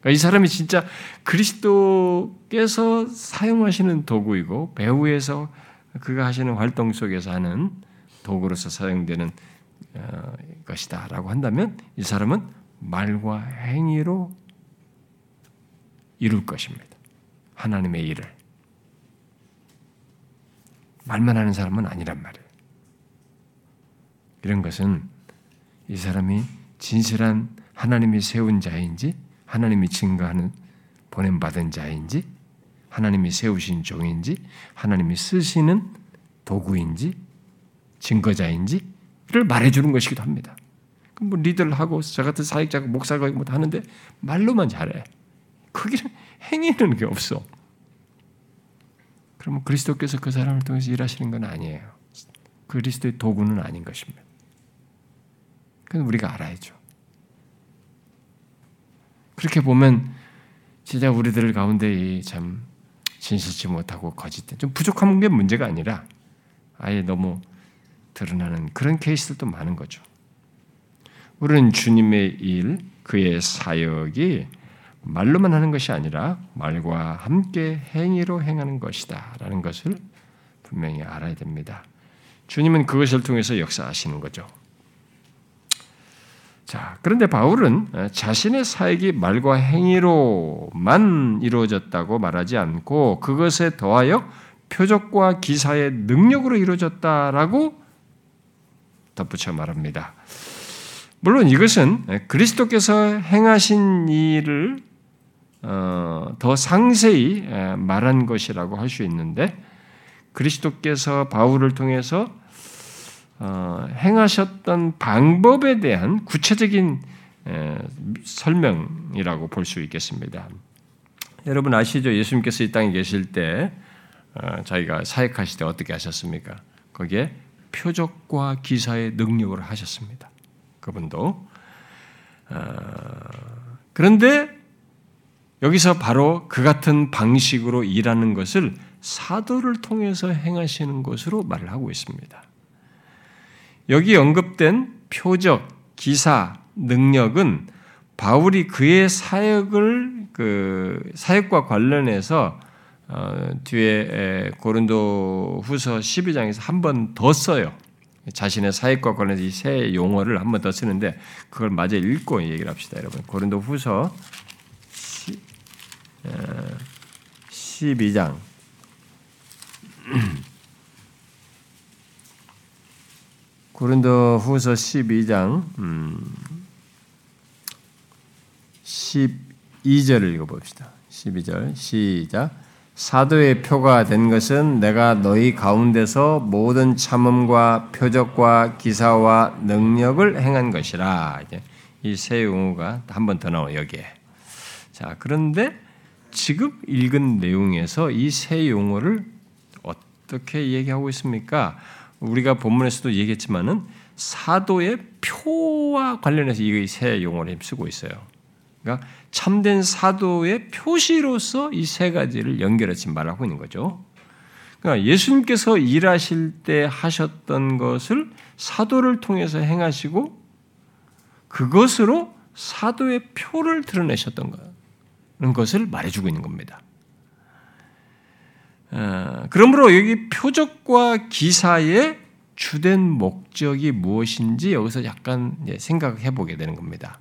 [0.01, 0.85] 그러니까 이 사람이 진짜
[1.23, 5.51] 그리스도께서 사용하시는 도구이고 배후에서
[5.99, 7.71] 그가 하시는 활동 속에서 하는
[8.23, 9.29] 도구로서 사용되는
[9.95, 10.33] 어,
[10.65, 12.45] 것이다라고 한다면 이 사람은
[12.79, 14.31] 말과 행위로
[16.19, 16.85] 이룰 것입니다.
[17.55, 18.34] 하나님의 일을.
[21.05, 22.45] 말만 하는 사람은 아니란 말이에요.
[24.43, 25.03] 이런 것은
[25.87, 26.43] 이 사람이
[26.77, 30.51] 진실한 하나님이 세운 자인지, 하나님이 증거하는
[31.11, 32.25] 보냄 받은 자인지,
[32.89, 34.37] 하나님이 세우신 종인지,
[34.73, 35.93] 하나님이 쓰시는
[36.45, 37.17] 도구인지,
[37.99, 40.55] 증거자인지를 말해주는 것이기도 합니다.
[41.21, 43.81] 뭐 리더를 하고 저 같은 사역자가 목사가 뭐 하는데
[44.19, 45.03] 말로만 잘해.
[45.73, 46.11] 거기는
[46.51, 47.43] 행위는 게 없어.
[49.45, 51.79] 그러면 그리스도께서 그 사람을 통해서 일하시는 건 아니에요.
[52.65, 54.19] 그리스도의 도구는 아닌 것입니다.
[55.83, 56.75] 그건 우리가 알아야죠.
[59.35, 60.11] 그렇게 보면
[60.83, 62.63] 진짜 우리들 가운데 참
[63.19, 66.05] 진실치 못하고 거짓된 좀 부족한 게 문제가 아니라
[66.79, 67.39] 아예 너무
[68.15, 70.01] 드러나는 그런 케이스들도 많은 거죠.
[71.39, 74.47] 우리는 주님의 일, 그의 사역이
[75.05, 79.97] 말로만 하는 것이 아니라 말과 함께 행위로 행하는 것이다라는 것을
[80.63, 81.83] 분명히 알아야 됩니다.
[82.47, 84.47] 주님은 그것을 통해서 역사하시는 거죠.
[86.65, 94.27] 자, 그런데 바울은 자신의 사역이 말과 행위로만 이루어졌다고 말하지 않고 그것에 더하여
[94.69, 97.81] 표적과 기사의 능력으로 이루어졌다라고
[99.13, 100.15] 덧붙여 말합니다.
[101.19, 104.94] 물론 이것은 그리스도께서 행하신 일을 어,
[105.61, 107.41] 더 상세히
[107.77, 109.55] 말한 것이라고 할 수 있는데
[110.33, 112.29] 그리스도께서 바울을 통해서
[113.39, 117.01] 어, 행하셨던 방법에 대한 구체적인
[118.23, 120.47] 설명이라고 볼 수 있겠습니다.
[121.45, 122.13] 여러분 아시죠?
[122.13, 123.71] 예수님께서 이 땅에 계실 때
[124.35, 126.55] 어, 자기가 사역하실 때 어떻게 하셨습니까?
[126.93, 127.33] 거기에
[127.71, 130.29] 표적과 기사의 능력을 하셨습니다.
[130.79, 131.47] 그분도
[133.93, 134.54] 그런데
[135.61, 142.43] 여기서 바로 그 같은 방식으로 일하는 것을 사도를 통해서 행하시는 것으로 말을 하고 있습니다.
[143.89, 147.67] 여기 언급된 표적, 기사, 능력은
[148.17, 152.59] 바울이 그의 사역을 그 사역과 관련해서
[153.07, 157.71] 어, 뒤에 고린도 후서 12장에서 한 번 더 써요.
[158.33, 161.17] 자신의 사역과 관련해서 이 세 용어를 한 번 더 쓰는데
[161.51, 163.21] 그걸 마저 읽고 얘기를 합시다, 여러분.
[163.23, 164.11] 고린도 후서
[167.49, 168.35] 12장.
[173.73, 176.33] 고린도 후서 12장, 음,
[178.85, 180.89] 12절을 읽어봅시다.
[181.09, 182.51] 12절, 시작.
[182.95, 191.41] 사도의 표가 된 것은 내가 너희 가운데서 모든 참음과 표적과 기사와 능력을 행한 것이라.
[192.03, 194.05] 이세 용어가 한 번 더 나와 여기에.
[194.93, 195.77] 자, 그런데
[196.35, 199.25] 지금 읽은 내용에서 이 세 용어를
[199.83, 201.77] 어떻게 얘기하고 있습니까?
[202.19, 203.83] 우리가 본문에서도 얘기했지만은
[204.15, 208.11] 사도의 표와 관련해서 이 세 용어를 쓰고 있어요.
[208.83, 214.03] 그러니까 참된 사도의 표시로서 이 세 가지를 연결해서 말하고 있는 거죠.
[214.81, 220.37] 그러니까 예수님께서 일하실 때 하셨던 것을 사도를 통해서 행하시고
[221.47, 224.64] 그것으로 사도의 표를 드러내셨던 그런
[225.39, 226.81] 것을 말해주고 있는 겁니다.
[228.91, 232.19] 어, 그러므로 여기 표적과 기사의
[232.55, 237.19] 주된 목적이 무엇인지 여기서 약간 생각해 보게 되는 겁니다.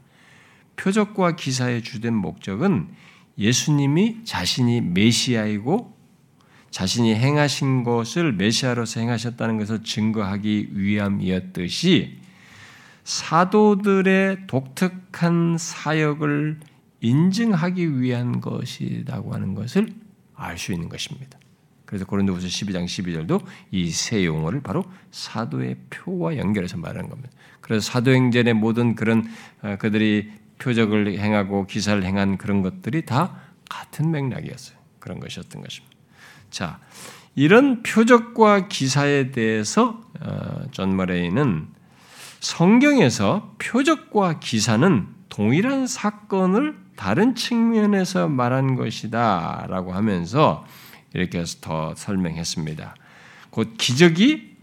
[0.76, 2.88] 표적과 기사의 주된 목적은
[3.38, 5.94] 예수님이 자신이 메시아이고
[6.70, 12.18] 자신이 행하신 것을 메시아로서 행하셨다는 것을 증거하기 위함이었듯이
[13.04, 16.58] 사도들의 독특한 사역을
[17.05, 19.88] 인증하기 위한 것이라고 하는 것을
[20.34, 21.38] 알 수 있는 것입니다.
[21.86, 27.30] 그래서 고린도후서 12장 12절도 이 세 용어를 바로 사도의 표와 연결해서 말하는 겁니다.
[27.61, 29.28] 그래서 사도행전의 모든 그런
[29.62, 33.36] 어, 그들이 표적을 행하고 기사를 행한 그런 것들이 다
[33.68, 34.78] 같은 맥락이었어요.
[34.98, 35.96] 그런 것이었던 것입니다.
[36.50, 36.80] 자,
[37.34, 41.68] 이런 표적과 기사에 대해서 어, 존 머레이는
[42.40, 50.66] 성경에서 표적과 기사는 동일한 사건을 다른 측면에서 말한 것이다 라고 하면서
[51.12, 52.95] 이렇게 해서 더 설명했습니다.
[53.51, 54.57] 곧 기적이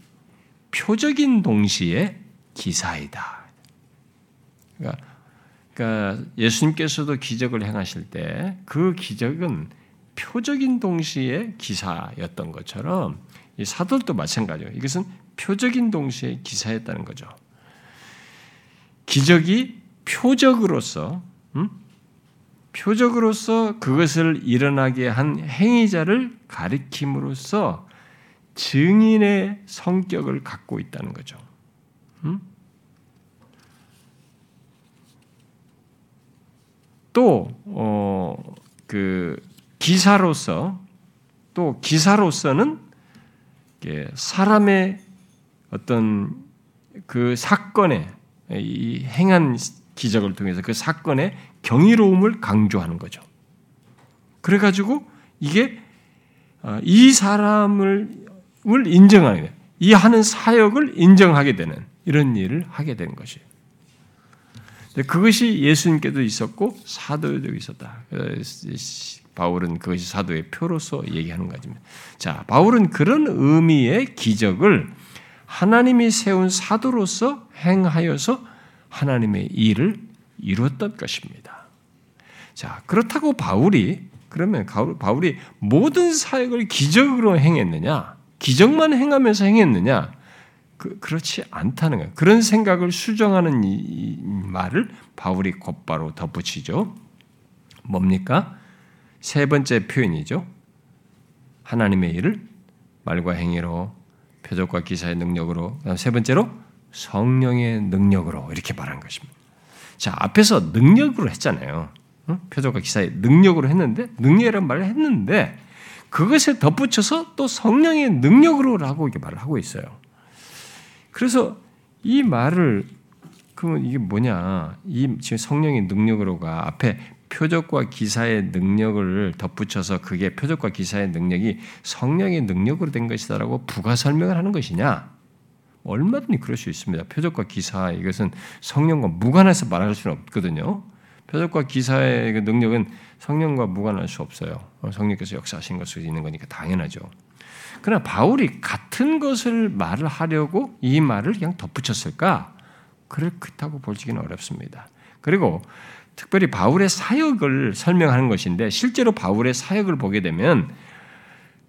[0.70, 2.18] 표적인 동시에
[2.54, 3.42] 기사이다.
[4.78, 5.02] 그러니까
[5.74, 9.70] 그러니까 예수님께서도 기적을 행하실 때 그 기적은
[10.14, 13.20] 표적인 동시에 기사였던 것처럼
[13.56, 14.72] 이 사도도 마찬가지예요.
[14.72, 15.04] 이것은
[15.36, 17.28] 표적인 동시에 기사였다는 거죠.
[19.06, 21.22] 기적이 표적으로서
[21.56, 21.70] 음?
[22.72, 27.86] 표적으로서 그것을 일어나게 한 행위자를 가리킴으로써
[28.54, 31.38] 증인의 성격을 갖고 있다는 거죠.
[32.24, 32.40] 음?
[37.12, 38.54] 또그 어,
[39.78, 40.80] 기사로서
[41.54, 42.80] 또 기사로서는
[44.14, 44.98] 사람의
[45.70, 46.44] 어떤
[47.06, 48.08] 그 사건에
[48.50, 49.56] 이 행한
[49.94, 53.22] 기적을 통해서 그 사건의 경이로움을 강조하는 거죠.
[54.40, 55.08] 그래가지고
[55.40, 55.80] 이게
[56.62, 58.26] 어, 이 사람을
[58.86, 63.44] 인정하게 이 하는 사역을 인정하게 되는 이런 일을 하게 되는 것이에요.
[65.06, 68.02] 그것이 예수님께도 있었고 사도에도 있었다.
[69.34, 71.80] 바울은 그것이 사도의 표로서 얘기하는 것입니다.
[72.18, 74.92] 자, 바울은 그런 의미의 기적을
[75.46, 78.44] 하나님이 세운 사도로서 행하여서
[78.88, 79.98] 하나님의 일을
[80.38, 81.51] 이루었던 것입니다.
[82.62, 84.66] 자, 그렇다고 바울이 그러면
[85.00, 88.16] 바울이 모든 사역을 기적으로 행했느냐?
[88.38, 90.12] 기적만 행하면서 행했느냐?
[90.76, 92.12] 그, 그렇지 않다는 거예요.
[92.14, 96.94] 그런 생각을 수정하는 이, 이 말을 바울이 곧바로 덧붙이죠.
[97.82, 98.56] 뭡니까?
[99.20, 100.46] 세 번째 표현이죠.
[101.64, 102.46] 하나님의 일을
[103.02, 103.92] 말과 행위로
[104.44, 106.48] 표적과 기사의 능력으로 세 번째로
[106.92, 109.34] 성령의 능력으로 이렇게 말한 것입니다.
[109.96, 111.90] 자 앞에서 능력으로 했잖아요.
[112.50, 115.58] 표적과 기사의 능력으로 했는데 능력이라는 말을 했는데
[116.10, 119.84] 그것에 덧붙여서 또 성령의 능력으로라고 이렇게 말을 하고 있어요.
[121.10, 121.56] 그래서
[122.02, 122.86] 이 말을
[123.54, 124.76] 그러면 이게 뭐냐?
[124.86, 126.98] 이 지금 성령의 능력으로가 앞에
[127.28, 134.52] 표적과 기사의 능력을 덧붙여서 그게 표적과 기사의 능력이 성령의 능력으로 된 것이다라고 부가 설명을 하는
[134.52, 135.10] 것이냐?
[135.84, 137.04] 얼마든지 그럴 수 있습니다.
[137.04, 140.82] 표적과 기사 이것은 성령과 무관해서 말할 수는 없거든요.
[141.32, 142.86] 표적과 기사의 그 능력은
[143.18, 144.60] 성령과 무관할 수 없어요.
[144.92, 147.00] 성령께서 역사하신 것을 있는 거니까 당연하죠.
[147.80, 152.54] 그러나 바울이 같은 것을 말을 하려고 이 말을 그냥 덧붙였을까?
[153.08, 154.88] 그렇다고 보기는 어렵습니다.
[155.22, 155.62] 그리고
[156.16, 160.68] 특별히 바울의 사역을 설명하는 것인데 실제로 바울의 사역을 보게 되면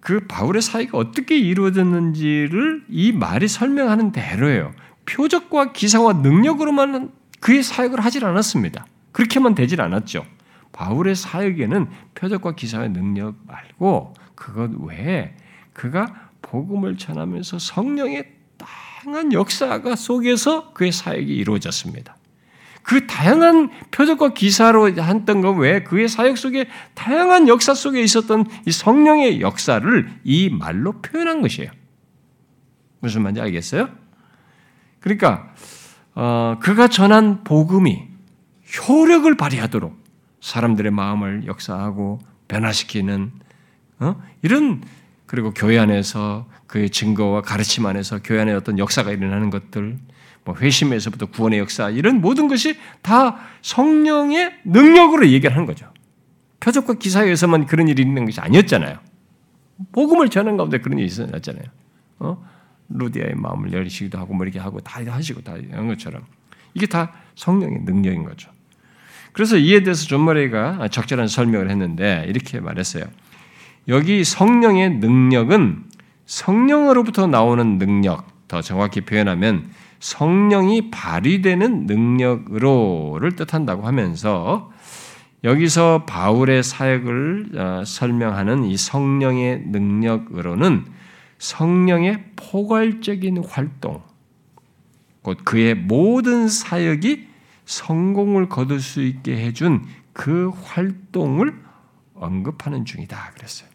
[0.00, 4.72] 그 바울의 사역이 어떻게 이루어졌는지를 이 말이 설명하는 대로예요.
[5.06, 8.86] 표적과 기사와 능력으로만 그의 사역을 하질 않았습니다.
[9.14, 10.26] 그렇게만 되질 않았죠.
[10.72, 11.86] 바울의 사역에는
[12.16, 15.36] 표적과 기사의 능력 말고 그것 외에
[15.72, 22.16] 그가 복음을 전하면서 성령의 다양한 역사가 속에서 그의 사역이 이루어졌습니다.
[22.82, 28.72] 그 다양한 표적과 기사로 했던 것 외에 그의 사역 속에 다양한 역사 속에 있었던 이
[28.72, 31.70] 성령의 역사를 이 말로 표현한 것이에요.
[32.98, 33.88] 무슨 말인지 알겠어요?
[34.98, 35.54] 그러니까
[36.16, 38.13] 어, 그가 전한 복음이
[38.78, 39.96] 효력을 발휘하도록
[40.40, 42.18] 사람들의 마음을 역사하고
[42.48, 43.32] 변화시키는
[44.00, 44.22] 어?
[44.42, 44.82] 이런
[45.26, 49.98] 그리고 교회 안에서 그의 증거와 가르침 안에서 교회 안에 어떤 역사가 일어나는 것들
[50.44, 55.90] 뭐 회심에서부터 구원의 역사 이런 모든 것이 다 성령의 능력으로 얘기를 하는 거죠.
[56.60, 58.98] 표적과 기사에서만 그런 일이 있는 것이 아니었잖아요.
[59.92, 61.64] 복음을 전하는 가운데 그런 일이 있었잖아요.
[62.20, 62.44] 어?
[62.90, 66.22] 루디아의 마음을 열리시기도 하고 뭐 이렇게 하고 다 하시고 다 이런 것처럼
[66.74, 68.50] 이게 다 성령의 능력인 거죠.
[69.34, 73.04] 그래서 이에 대해서 존 머레이가 적절한 설명을 했는데 이렇게 말했어요.
[73.88, 75.84] 여기 성령의 능력은
[76.24, 79.68] 성령으로부터 나오는 능력, 더 정확히 표현하면
[79.98, 84.70] 성령이 발휘되는 능력으로를 뜻한다고 하면서
[85.42, 90.86] 여기서 바울의 사역을 어, 설명하는 이 성령의 능력으로는
[91.38, 94.00] 성령의 포괄적인 활동,
[95.22, 97.33] 곧 그의 모든 사역이
[97.64, 101.54] 성공을 거둘 수 있게 해준 그 활동을
[102.14, 103.32] 언급하는 중이다.
[103.34, 103.68] 그랬어요.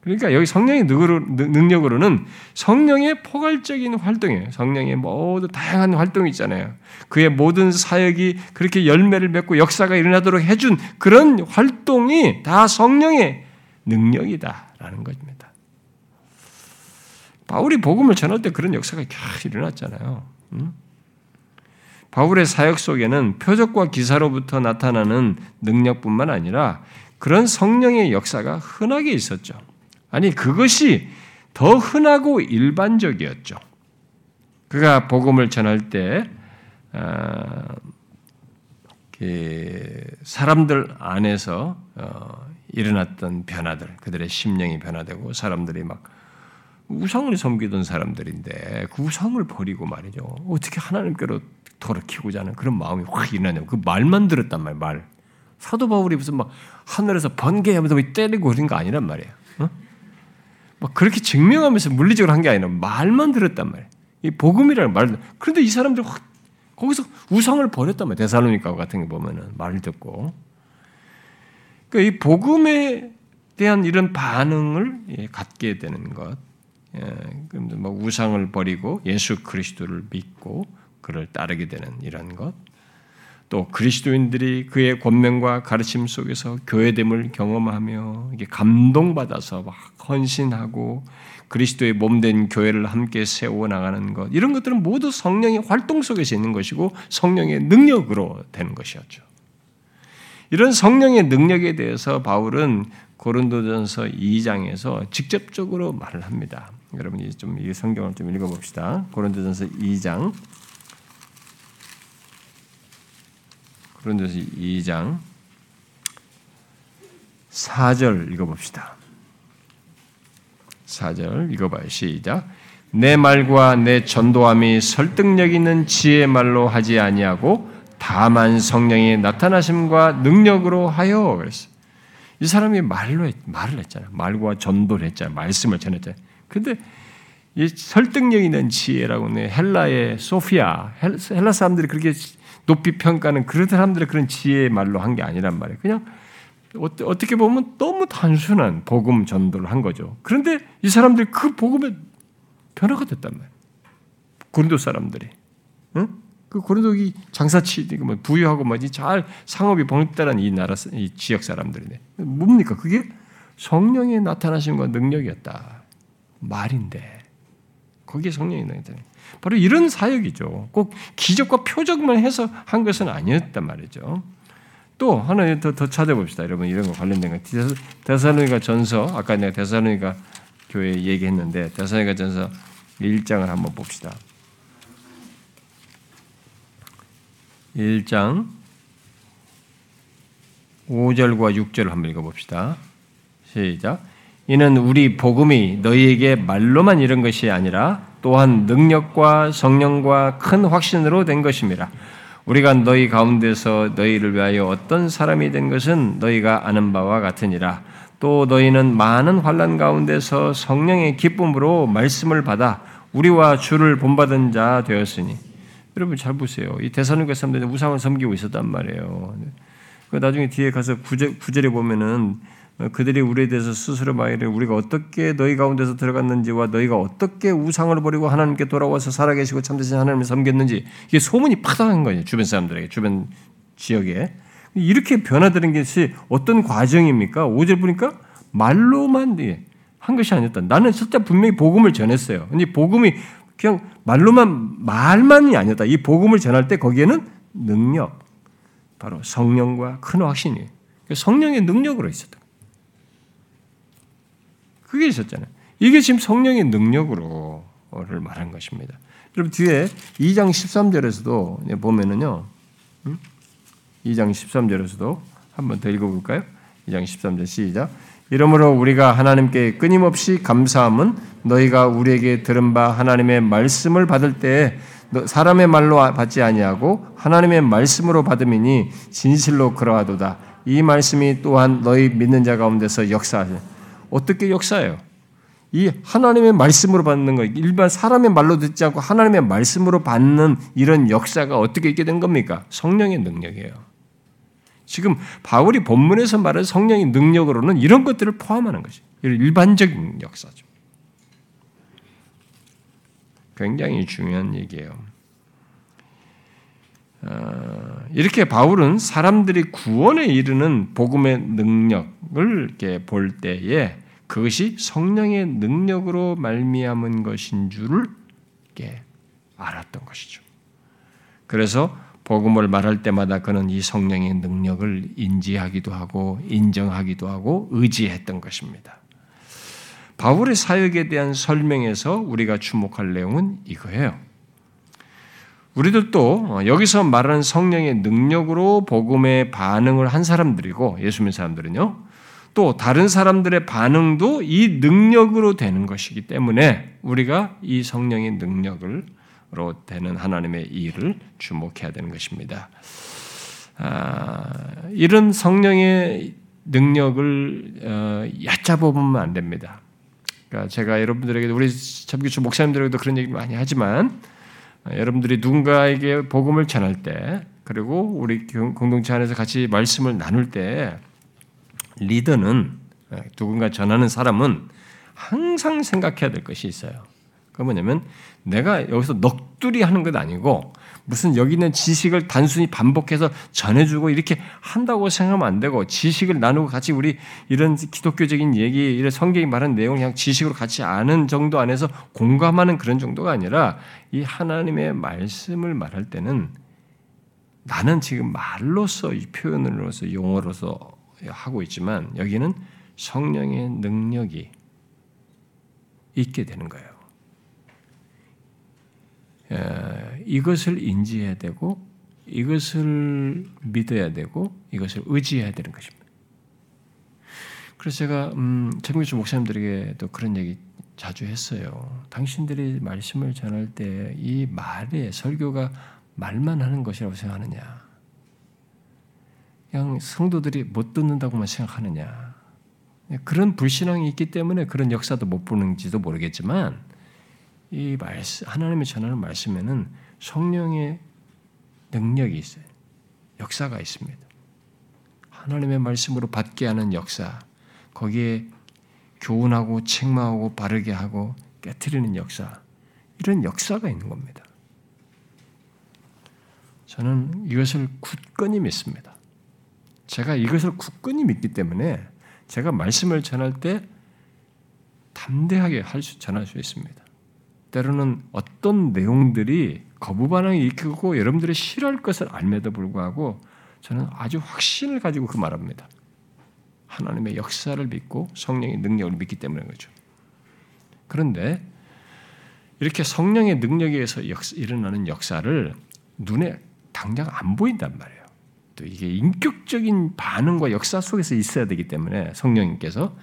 [0.00, 2.24] 그러니까 여기 성령의 능력으로는
[2.54, 4.50] 성령의 포괄적인 활동이에요.
[4.52, 6.74] 성령의 모든 다양한 활동이 있잖아요.
[7.08, 13.44] 그의 모든 사역이 그렇게 열매를 맺고 역사가 일어나도록 해준 그런 활동이 다 성령의
[13.84, 15.52] 능력이다라는 것입니다.
[17.46, 20.26] 바울이 복음을 전할 때 그런 역사가 쫙 일어났잖아요.
[22.18, 26.82] 바울의 사역 속에는 표적과 기사로부터 나타나는 능력뿐만 아니라
[27.18, 29.54] 그런 성령의 역사가 흔하게 있었죠.
[30.10, 31.06] 아니 그것이
[31.54, 33.54] 더 흔하고 일반적이었죠.
[34.66, 36.28] 그가 복음을 전할 때
[36.92, 37.62] 어,
[39.16, 46.02] 그 사람들 안에서 어, 일어났던 변화들, 그들의 심령이 변화되고 사람들이 막
[46.88, 50.22] 우상을 섬기던 사람들인데 그 우상을 버리고 말이죠.
[50.48, 51.40] 어떻게 하나님께로
[51.80, 53.66] 돌이키고자 하는 그런 마음이 확 일어나냐고.
[53.66, 55.06] 그 말만 들었단 말이에요, 말.
[55.58, 56.50] 사도 바울이 무슨 막
[56.86, 59.30] 하늘에서 번개하면서 때리고 그런 거 아니란 말이에요.
[59.58, 59.70] 어?
[60.80, 63.88] 막 그렇게 증명하면서 물리적으로 한 게 아니라 말만 들었단 말이에요.
[64.22, 65.18] 이 복음이라는 말.
[65.38, 66.22] 그런데 이 사람들 확
[66.76, 68.16] 거기서 우상을 버렸단 말이에요.
[68.26, 70.32] 데살로니가 같은 게 보면은 말을 듣고.
[71.88, 73.12] 그러니까 이 복음에
[73.56, 76.36] 대한 이런 반응을 예, 갖게 되는 것.
[76.96, 80.64] 예, 뭐 우상을 버리고 예수 그리스도를 믿고
[81.08, 82.52] 그를 따르게 되는 이런 것.
[83.48, 89.74] 또 그리스도인들이 그의 권면과 가르침 속에서 교회됨을 경험하며 이게 감동받아서 막
[90.06, 91.02] 헌신하고
[91.48, 96.52] 그리스도의 몸 된 교회를 함께 세워 나가는 것 이런 것들은 모두 성령의 활동 속에서 있는
[96.52, 99.22] 것이고 성령의 능력으로 되는 것이었죠.
[100.50, 102.84] 이런 성령의 능력에 대해서 바울은
[103.16, 106.70] 고린도전서 2장에서 직접적으로 말을 합니다.
[106.94, 109.06] 여러분이 좀 이 성경을 좀 읽어봅시다.
[109.12, 110.32] 고린도전서 2장
[114.08, 115.18] 고린도서 2장
[117.50, 118.94] 4절 읽어봅시다.
[120.86, 121.88] 4절 읽어봐요.
[121.88, 122.48] 시작.
[122.90, 131.36] 내 말과 내 전도함이 설득력 있는 지혜 말로 하지 아니하고 다만 성령의 나타나심과 능력으로 하여
[131.36, 131.68] 그랬어.
[132.40, 134.08] 이 사람이 말로 했, 말을 했잖아요.
[134.12, 135.34] 말과 전도를 했잖아요.
[135.34, 136.18] 말씀을 전했잖아요.
[136.46, 136.76] 근데
[137.56, 140.92] 이 설득력 있는 지혜라고 는 헬라의 소피아
[141.30, 142.12] 헬라 사람들이 그렇게
[142.68, 145.78] 높이 평가는 그런 사람들의 그런 지혜의 말로 한 게 아니란 말이에요.
[145.80, 146.04] 그냥
[146.76, 150.18] 어떻게 보면 너무 단순한 복음 전도를 한 거죠.
[150.22, 151.96] 그런데 이 사람들이 그 복음에
[152.74, 153.50] 변화가 됐단 말이에요.
[154.50, 155.30] 고린도 사람들이.
[155.96, 156.08] 응?
[156.50, 162.00] 그 고린도기 장사치 뭐 부유하고 뭐지 잘 상업이 번듯한 이 나라 이 지역 사람들이네.
[162.16, 162.76] 뭡니까?
[162.76, 163.08] 그게
[163.56, 165.82] 성령의 나타나심과 능력이었다.
[166.40, 167.18] 말인데
[168.06, 168.98] 거기에 성령이 나타나.
[169.40, 170.70] 바로 이런 사역이죠.
[170.72, 174.22] 꼭 기적과 표적만 해서 한 것은 아니었단 말이죠.
[174.98, 176.42] 또 하나 더, 더 찾아봅시다.
[176.44, 177.74] 여러분 이런 거 관련된 거.
[178.04, 180.16] 데살로니가 전서 아까 내가 데살로니가
[180.68, 182.50] 교회 얘기했는데 데살로니가 전서
[183.00, 184.12] 1장을 한번 봅시다.
[187.76, 188.46] 1장
[190.88, 192.76] 5절과 6절을 한번 읽어봅시다.
[193.44, 194.02] 시작.
[194.46, 201.90] 이는 우리 복음이 너희에게 말로만 이런 것이 아니라 또한 능력과 성령과 큰 확신으로 된 것입니다.
[202.44, 207.82] 우리가 너희 가운데서 너희를 위하여 어떤 사람이 된 것은 너희가 아는 바와 같으니라.
[208.20, 212.80] 또 너희는 많은 환란 가운데서 성령의 기쁨으로 말씀을 받아
[213.12, 215.36] 우리와 주를 본받은 자 되었으니
[215.96, 216.76] 여러분 잘 보세요.
[216.80, 219.34] 이 대사님과 사람들이 우상을 섬기고 있었단 말이에요.
[220.10, 222.36] 그 나중에 뒤에 가서 구절, 구절에 보면은
[222.92, 228.66] 그들이 우리에 대해서 스스로 말하기를 우리가 어떻게 너희 가운데서 들어갔는지와 너희가 어떻게 우상을 버리고 하나님께
[228.66, 232.24] 돌아와서 살아계시고 참되신 하나님을 섬겼는지 이게 소문이 파다한 거예요.
[232.24, 233.28] 주변 사람들에게 주변
[233.74, 234.32] 지역에
[234.74, 237.48] 이렇게 변화되는 것이 어떤 과정입니까?
[237.48, 238.12] 5절 보니까
[238.52, 239.36] 말로만
[239.98, 240.60] 한 것이 아니었다.
[240.60, 242.46] 나는 진짜 분명히 복음을 전했어요.
[242.48, 243.14] 근데 복음이
[243.56, 245.84] 그냥 말로만 말만이 아니었다.
[245.84, 248.20] 이 복음을 전할 때 거기에는 능력,
[249.00, 250.66] 바로 성령과 큰 확신이
[251.12, 252.37] 성령의 능력으로 있었다.
[254.88, 255.48] 그게 있었잖아요.
[255.80, 258.98] 이게 지금 성령의 능력으로를 말한 것입니다.
[259.36, 259.86] 여러분 뒤에
[260.18, 262.44] 2장 13절에서도 보면은요.
[264.04, 265.18] 2장 13절에서도
[265.54, 266.42] 한번 더 읽어볼까요?
[266.88, 267.90] 2장 13절 시작.
[268.30, 274.78] 이러므로 우리가 하나님께 끊임없이 감사함은 너희가 우리에게 들은 바 하나님의 말씀을 받을 때
[275.24, 280.36] 사람의 말로 받지 아니하고 하나님의 말씀으로 받음이니 진실로 그러하도다.
[280.66, 283.77] 이 말씀이 또한 너희 믿는 자 가운데서 역사하세.
[284.10, 284.98] 어떻게 역사해요?
[285.72, 291.58] 이 하나님의 말씀으로 받는 거, 일반 사람의 말로 듣지 않고 하나님의 말씀으로 받는 이런 역사가
[291.58, 292.64] 어떻게 있게 된 겁니까?
[292.70, 293.74] 성령의 능력이에요.
[294.86, 300.66] 지금 바울이 본문에서 말하는 성령의 능력으로는 이런 것들을 포함하는 것이 일반적인 역사죠.
[303.54, 304.92] 굉장히 중요한 얘기예요.
[307.22, 313.96] 어, 이렇게 바울은 사람들이 구원에 이르는 복음의 능력을 이렇게 볼 때에
[314.26, 318.04] 그것이 성령의 능력으로 말미암은 것인 줄을
[319.58, 320.42] 알았던 것이죠.
[321.46, 328.98] 그래서 복음을 말할 때마다 그는 이 성령의 능력을 인지하기도 하고 인정하기도 하고 의지했던 것입니다.
[330.18, 334.18] 바울의 사역에 대한 설명에서 우리가 주목할 내용은 이거예요.
[335.78, 341.96] 우리들도 여기서 말하는 성령의 능력으로 복음에 반응을 한 사람들이고 예수 믿는 사람들은요.
[342.54, 349.06] 또 다른 사람들의 반응도 이 능력으로 되는 것이기 때문에 우리가 이 성령의 능력을
[349.50, 352.68] 로 되는 하나님의 일을 주목해야 되는 것입니다.
[353.78, 354.44] 아,
[354.90, 356.34] 이런 성령의
[356.66, 359.80] 능력을 어, 얕잡아보면 안 됩니다.
[360.50, 364.20] 그러니까 제가 여러분들에게 우리 참교주 목사님들에게도 그런 얘기 많이 하지만 어,
[364.92, 370.98] 여러분들이 누군가에게 복음을 전할 때 그리고 우리 공동체 안에서 같이 말씀을 나눌 때
[372.00, 372.78] 리더는
[373.10, 374.68] 어, 누군가 전하는 사람은
[375.14, 377.02] 항상 생각해야 될 것이 있어요.
[377.52, 378.02] 그 뭐냐면
[378.44, 380.72] 내가 여기서 넋두리 하는 것 아니고
[381.08, 386.92] 무슨 여기 있는 지식을 단순히 반복해서 전해주고 이렇게 한다고 생각하면 안 되고 지식을 나누고 같이
[386.92, 387.16] 우리
[387.48, 392.98] 이런 기독교적인 얘기, 이런 성경이 말하는 내용을 그냥 지식으로 같이 아는 정도 안에서 공감하는 그런
[392.98, 393.78] 정도가 아니라
[394.12, 396.50] 이 하나님의 말씀을 말할 때는
[397.62, 400.78] 나는 지금 말로서 이 표현으로서 용어로서
[401.26, 402.52] 하고 있지만 여기는
[402.96, 404.50] 성령의 능력이
[406.16, 406.97] 있게 되는 거예요.
[410.26, 411.86] 이것을 인지해야 되고
[412.26, 416.04] 이것을 믿어야 되고 이것을 의지해야 되는 것입니다.
[417.78, 420.58] 그래서 제가 음, 정규주 목사님들에게도 그런 얘기
[420.96, 422.04] 자주 했어요.
[422.10, 425.70] 당신들이 말씀을 전할 때 이 말에 설교가
[426.16, 427.88] 말만 하는 것이라고 생각하느냐?
[429.70, 432.34] 그냥 성도들이 못 듣는다고만 생각하느냐?
[433.24, 436.80] 그런 불신앙이 있기 때문에 그런 역사도 못 보는지도 모르겠지만
[437.70, 439.90] 이 말씀, 하나님의 전하는 말씀에는
[440.20, 441.00] 성령의
[441.92, 442.64] 능력이 있어요.
[443.40, 444.18] 역사가 있습니다.
[445.30, 447.38] 하나님의 말씀으로 받게 하는 역사,
[447.94, 448.46] 거기에
[449.20, 452.60] 교훈하고 책망하고 바르게 하고 깨뜨리는 역사,
[453.18, 454.44] 이런 역사가 있는 겁니다.
[456.86, 459.14] 저는 이것을 굳건히 믿습니다.
[460.06, 462.06] 제가 이것을 굳건히 믿기 때문에
[462.48, 463.86] 제가 말씀을 전할 때
[465.12, 467.07] 담대하게 할 수, 전할 수 있습니다.
[467.78, 473.40] 때로는 어떤 내용들이 거부 반응을 일으키고 여러분들이 싫어할 것을 알매도 불구하고
[473.82, 475.88] 저는 아주 확신을 가지고 그 말합니다.
[476.88, 479.90] 하나님의 역사를 믿고 성령의 능력을 믿기 때문에 그렇죠.
[481.06, 481.64] 그런데
[482.80, 485.74] 이렇게 성령의 능력에 의해서 역사, 일어나는 역사를
[486.16, 486.58] 눈에
[486.92, 488.24] 당장 안 보인단 말이에요.
[488.74, 493.16] 또 이게 인격적인 반응과 역사 속에서 있어야 되기 때문에 성령님께서